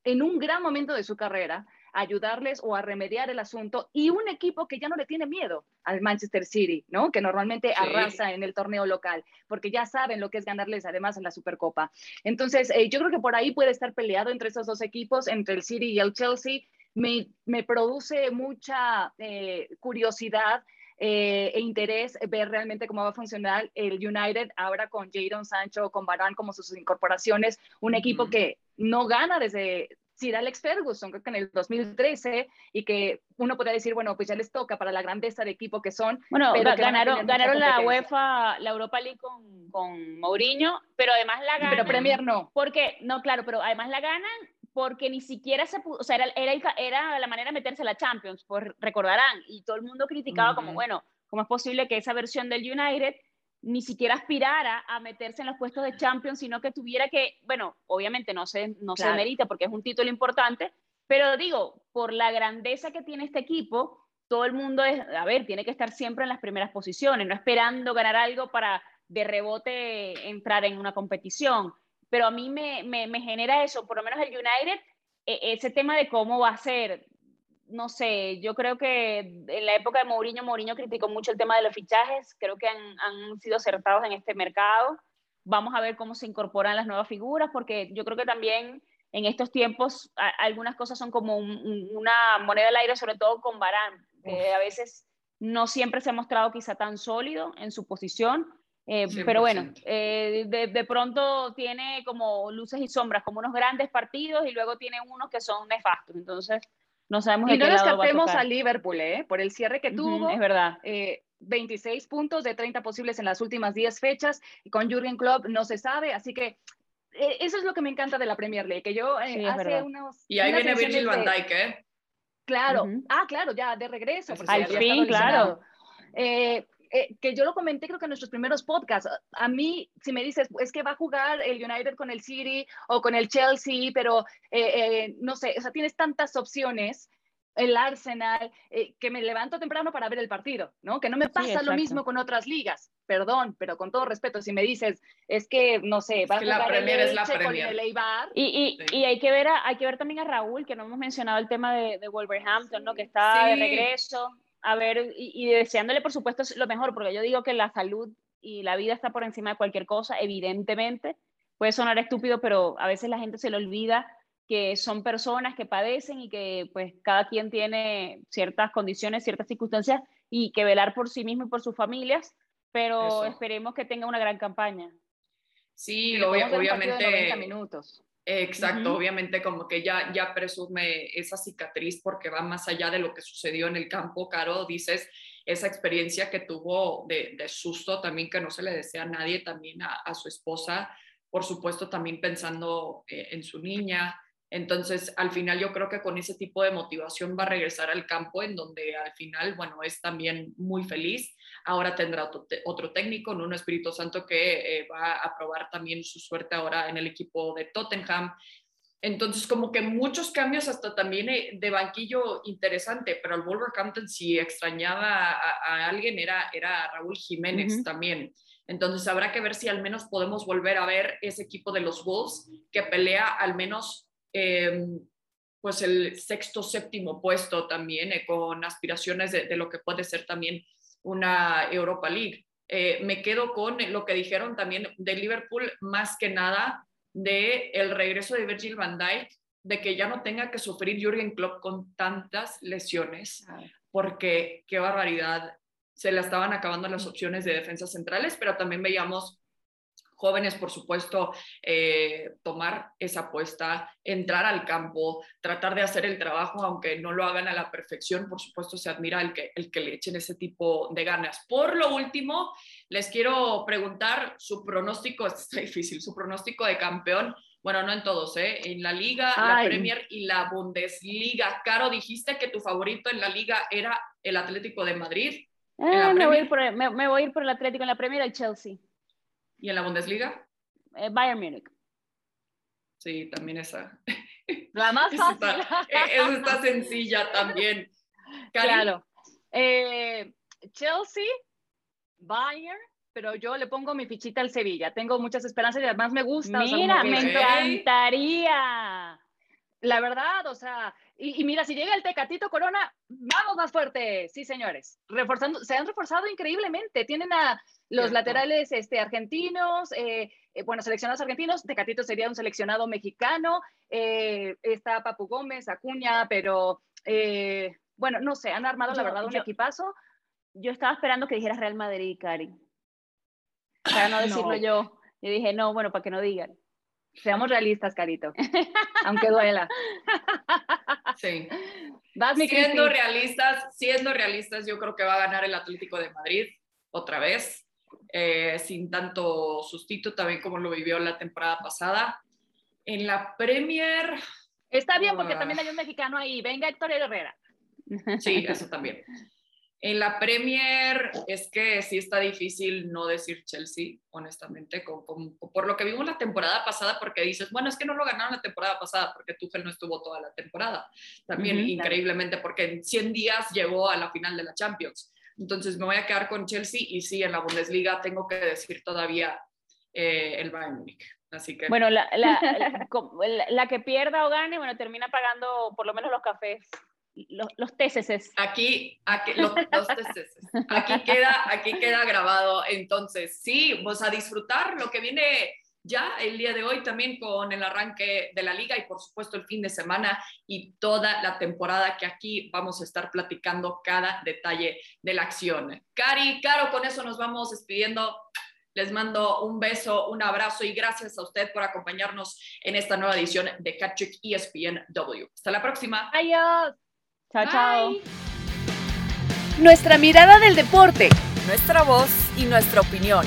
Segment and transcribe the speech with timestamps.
[0.04, 4.28] en un gran momento de su carrera ayudarles o a remediar el asunto y un
[4.28, 7.12] equipo que ya no le tiene miedo al Manchester City, ¿no?
[7.12, 11.16] Que normalmente arrasa en el torneo local, porque ya saben lo que es ganarles además
[11.16, 11.92] en la Supercopa.
[12.24, 15.54] Entonces, eh, yo creo que por ahí puede estar peleado entre esos dos equipos, entre
[15.54, 16.62] el City y el Chelsea
[16.94, 20.62] me, produce mucha eh, curiosidad
[21.04, 25.90] eh, e interés ver realmente cómo va a funcionar el United ahora con Jadon Sancho,
[25.90, 31.20] con Barán como sus incorporaciones, un equipo que no gana desde Sir Alex Ferguson, creo
[31.24, 34.92] que en el 2013, y que uno podría decir, bueno, pues ya les toca para
[34.92, 36.24] la grandeza de equipo que son.
[36.30, 41.70] Bueno, ganaron, ganaron la UEFA, la Europa League con, con Mourinho, pero además la ganan.
[41.70, 42.52] Pero Premier no.
[42.54, 44.30] Porque, no, claro, pero además la ganan
[44.72, 47.84] porque ni siquiera se pudo, o sea, era, era, era, la manera de meterse a
[47.84, 51.98] la Champions, pues recordarán, y todo el mundo criticaba como, bueno, ¿cómo es posible que
[51.98, 53.14] esa versión del United
[53.62, 57.76] ni siquiera aspirara a meterse en los puestos de Champions, sino que tuviera que, bueno,
[57.86, 60.72] obviamente no se, no se merita porque es un título importante,
[61.06, 65.46] pero digo, por la grandeza que tiene este equipo, todo el mundo es, a ver,
[65.46, 70.28] tiene que estar siempre en las primeras posiciones, no esperando ganar algo para de rebote
[70.28, 71.74] entrar en una competición.
[72.12, 74.78] Pero a mí me, me, me genera eso, por lo menos el United,
[75.24, 77.06] e, ese tema de cómo va a ser,
[77.68, 81.56] no sé, yo creo que en la época de Mourinho, Mourinho criticó mucho el tema
[81.56, 84.98] de los fichajes, creo que han, han, sido acertados en este mercado.
[85.44, 88.82] Vamos a ver cómo se incorporan las nuevas figuras, porque yo creo que también
[89.12, 94.06] en estos tiempos algunas cosas son como una moneda al aire, sobre todo con Barán,
[94.22, 95.06] que a veces
[95.40, 98.52] no siempre se ha mostrado quizá tan sólido en su posición,
[98.86, 103.88] eh, pero bueno, eh, de, de, pronto tiene como luces y sombras, como unos grandes
[103.90, 106.16] partidos y luego tiene unos que son nefastos.
[106.16, 106.60] Entonces,
[107.08, 109.24] no sabemos y no descartemos a, a, Liverpool, ¿eh?
[109.28, 110.30] por el cierre que tuvo.
[110.30, 110.78] es verdad.
[111.40, 114.40] 26 eh, puntos de 30 posibles en las últimas 10 fechas.
[114.64, 116.58] Y con Jurgen Klopp no se sabe, así que
[117.12, 119.82] eh, eso es lo que me encanta de la Premier League, que yo eh, hace
[119.82, 120.24] unos...
[120.28, 121.84] Y ahí viene Virgil van Dijk, ¿eh?
[122.44, 124.34] Claro, ah, claro, ya de regreso.
[124.48, 125.60] Al fin, claro.
[126.14, 126.66] Eh,
[127.20, 130.48] que yo lo comenté creo que en nuestros primeros podcasts, a mí si me dices,
[130.60, 134.20] es que va a jugar el United con el City o con el Chelsea, pero
[134.50, 137.08] eh, eh, no sé, o sea, tienes tantas opciones,
[137.54, 141.00] el Arsenal, eh, que me levanto temprano para ver el partido, ¿no?
[141.00, 144.54] Que no me pasa lo mismo con otras ligas, perdón, pero con todo respeto, si
[144.54, 147.54] me dices, es que, no sé, va a jugar la Premier el es la con
[147.54, 148.30] el Eibar.
[148.34, 148.96] Y, y, Sí.
[148.96, 151.36] y hay, que ver a- hay que ver también a Raúl, que no hemos mencionado
[151.38, 152.94] el tema de, de Wolverhampton, ¿no?
[152.94, 153.60] Que está de Sí.
[153.60, 154.30] regreso.
[154.62, 158.08] A ver, y, y deseándole, por supuesto, lo mejor, porque yo digo que la salud
[158.40, 161.16] y la vida está por encima de cualquier cosa, evidentemente.
[161.58, 164.06] Puede sonar estúpido, pero a veces la gente se le olvida
[164.48, 170.00] que son personas que padecen y que pues cada quien tiene ciertas condiciones, ciertas circunstancias
[170.30, 172.34] y que velar por sí mismo y por sus familias,
[172.72, 173.24] pero Eso.
[173.26, 174.90] esperemos que tenga una gran campaña.
[175.74, 177.46] Sí, Y le obvia- podemos ver un partido de 90 obviamente.
[177.54, 178.02] minutos.
[178.24, 183.12] Exacto, obviamente como que ya, ya presume esa cicatriz porque va más allá de lo
[183.12, 185.10] que sucedió en el campo, Caro, dices,
[185.44, 189.40] esa experiencia que tuvo de, de susto también que no se le desea a nadie,
[189.40, 190.96] también a, a su esposa,
[191.30, 194.21] por supuesto también pensando eh, en su niña.
[194.54, 198.04] Entonces, al final yo creo que con ese tipo de motivación va a regresar al
[198.04, 201.34] campo en donde al final, bueno, es también muy feliz.
[201.64, 206.18] Ahora tendrá otro, otro técnico, Nuno Espíritu Santo, que eh, va a probar también su
[206.18, 208.30] suerte ahora en el equipo de Tottenham.
[209.00, 214.38] Entonces, como que muchos cambios hasta también eh, de banquillo interesante, pero el Wolverhampton si
[214.38, 217.84] extrañaba a, a alguien era, era Raúl Jiménez Ujú.
[217.84, 218.34] también.
[218.66, 222.04] Entonces, habrá que ver si al menos podemos volver a ver ese equipo de los
[222.04, 224.86] Wolves que pelea al menos eh,
[225.60, 230.26] pues el sexto, séptimo puesto también, eh, con aspiraciones de, de lo que puede ser
[230.26, 230.64] también
[231.02, 232.46] una Europa League.
[232.68, 237.90] Eh, me quedo con lo que dijeron también de Liverpool, más que nada de el
[237.90, 239.28] regreso de Virgil van Dijk,
[239.62, 243.46] de que ya no tenga que sufrir Jürgen Klopp con tantas lesiones,
[243.90, 245.54] porque qué barbaridad,
[245.92, 249.41] se le estaban acabando las opciones de defensas centrales, pero también veíamos
[250.22, 256.62] jóvenes, por supuesto, eh, tomar esa apuesta, entrar al campo, tratar de hacer el trabajo,
[256.64, 259.80] aunque no lo hagan a la perfección, por supuesto, se admira el que, el que
[259.80, 261.44] le echen ese tipo de ganas.
[261.48, 262.54] Por lo último,
[262.88, 267.34] les quiero preguntar su pronóstico, esto está difícil, su pronóstico de campeón.
[267.60, 268.60] Bueno, no en todos, ¿eh?
[268.64, 269.66] En la Liga, la Ay.
[269.66, 271.62] Premier y la Bundesliga.
[271.64, 275.46] Caro, dijiste que tu favorito en la Liga era el Atlético de Madrid
[275.78, 276.42] la me, voy a Premier?
[276.42, 278.32] ir por el, me, me voy a ir por el Atlético en la Premier, el
[278.32, 278.76] Chelsea,
[279.62, 280.46] y en la Bundesliga.
[280.96, 281.64] eh, Bayern Múnich.
[282.98, 283.98] Sí, también esa.
[284.74, 285.60] La más Esa fácil.
[285.60, 287.90] está, eh, esa está sencilla también.
[288.52, 289.04] Claro.
[289.50, 290.32] Eh,
[290.72, 291.24] Chelsea,
[292.18, 292.78] Bayern,
[293.12, 294.94] pero yo le pongo mi fichita al Sevilla.
[294.94, 296.62] Tengo muchas esperanzas y además me gusta.
[296.62, 299.18] o sea, Mira, me encantaría.
[299.82, 304.28] La verdad, o sea, y, y mira, si llega el Tecatito Corona, vamos más fuerte.
[304.28, 304.98] Sí, señores.
[305.08, 307.04] Reforzando, se han reforzado increíblemente.
[307.04, 307.60] Tienen a
[307.92, 308.14] los Cierto.
[308.14, 311.62] laterales este, argentinos, eh, eh, bueno, seleccionados argentinos.
[311.62, 313.60] Tecatito sería un seleccionado mexicano.
[313.90, 319.32] eh, está Papu Gómez, Acuña, pero eh, bueno, no sé, han armado la verdad un
[319.32, 319.94] yo- equipazo.
[320.54, 322.50] yo estaba esperando que dijeras Real Madrid, Cari.
[323.82, 324.98] Para no decirlo yo.
[325.20, 326.52] Yo dije, no, bueno, para que no digan.
[327.14, 328.32] Seamos realistas, Carito.
[329.04, 329.68] Aunque duela.
[331.16, 331.48] Sí.
[332.14, 336.46] Vas, Siendo realistas, siendo realistas, yo creo que va a ganar el Atlético de Madrid
[336.90, 337.66] otra vez,
[338.12, 342.22] eh, sin tanto sustito, también como lo vivió la temporada pasada.
[342.84, 344.14] En la Premier,
[344.70, 345.38] Está bien porque Ah.
[345.38, 346.40] también hay un mexicano ahí.
[346.40, 347.36] Venga, Héctor Herrera.
[348.20, 349.02] sí, eso también.
[349.84, 355.66] En la Premier es que sí está difícil no decir Chelsea, honestamente, con- con- por
[355.66, 358.40] lo que vimos la temporada pasada, porque dices, bueno, es que no lo ganaron la
[358.40, 360.88] temporada pasada, porque Tuchel no estuvo toda la temporada.
[361.26, 365.11] También Ujú, increíblemente, porque en 100 días llegó a la final de la Champions.
[365.38, 368.82] Entonces me voy a quedar con Chelsea y sí, en la Bundesliga tengo que decir
[368.84, 369.40] todavía
[369.92, 371.04] eh, el Bayern Múnich.
[371.30, 372.38] Así que Bueno, la, la,
[373.50, 376.68] la- que pierda o gane, bueno, termina pagando por lo menos los cafés,
[377.14, 377.72] los, los.
[378.36, 379.88] Aquí, aquí, los, los
[380.68, 382.64] aquí, queda, aquí queda grabado.
[382.68, 385.54] Entonces, sí, vamos a disfrutar lo que viene
[385.84, 389.36] ya el día de hoy también con el arranque de la liga y por supuesto
[389.36, 394.22] el fin de semana y toda la temporada que aquí vamos a estar platicando cada
[394.24, 395.82] detalle de la acción.
[395.94, 398.16] Cari, Caro, con eso nos vamos despidiendo.
[398.74, 403.16] Les mando un beso, un abrazo y gracias a usted por acompañarnos en esta nueva
[403.16, 405.26] edición de Catchick ESPNW.
[405.34, 406.10] Hasta la próxima.
[406.14, 406.74] Adiós.
[407.30, 407.92] Chao, chao.
[409.58, 411.10] Nuestra mirada del deporte.
[411.46, 412.08] Nuestra voz
[412.38, 413.26] y nuestra opinión.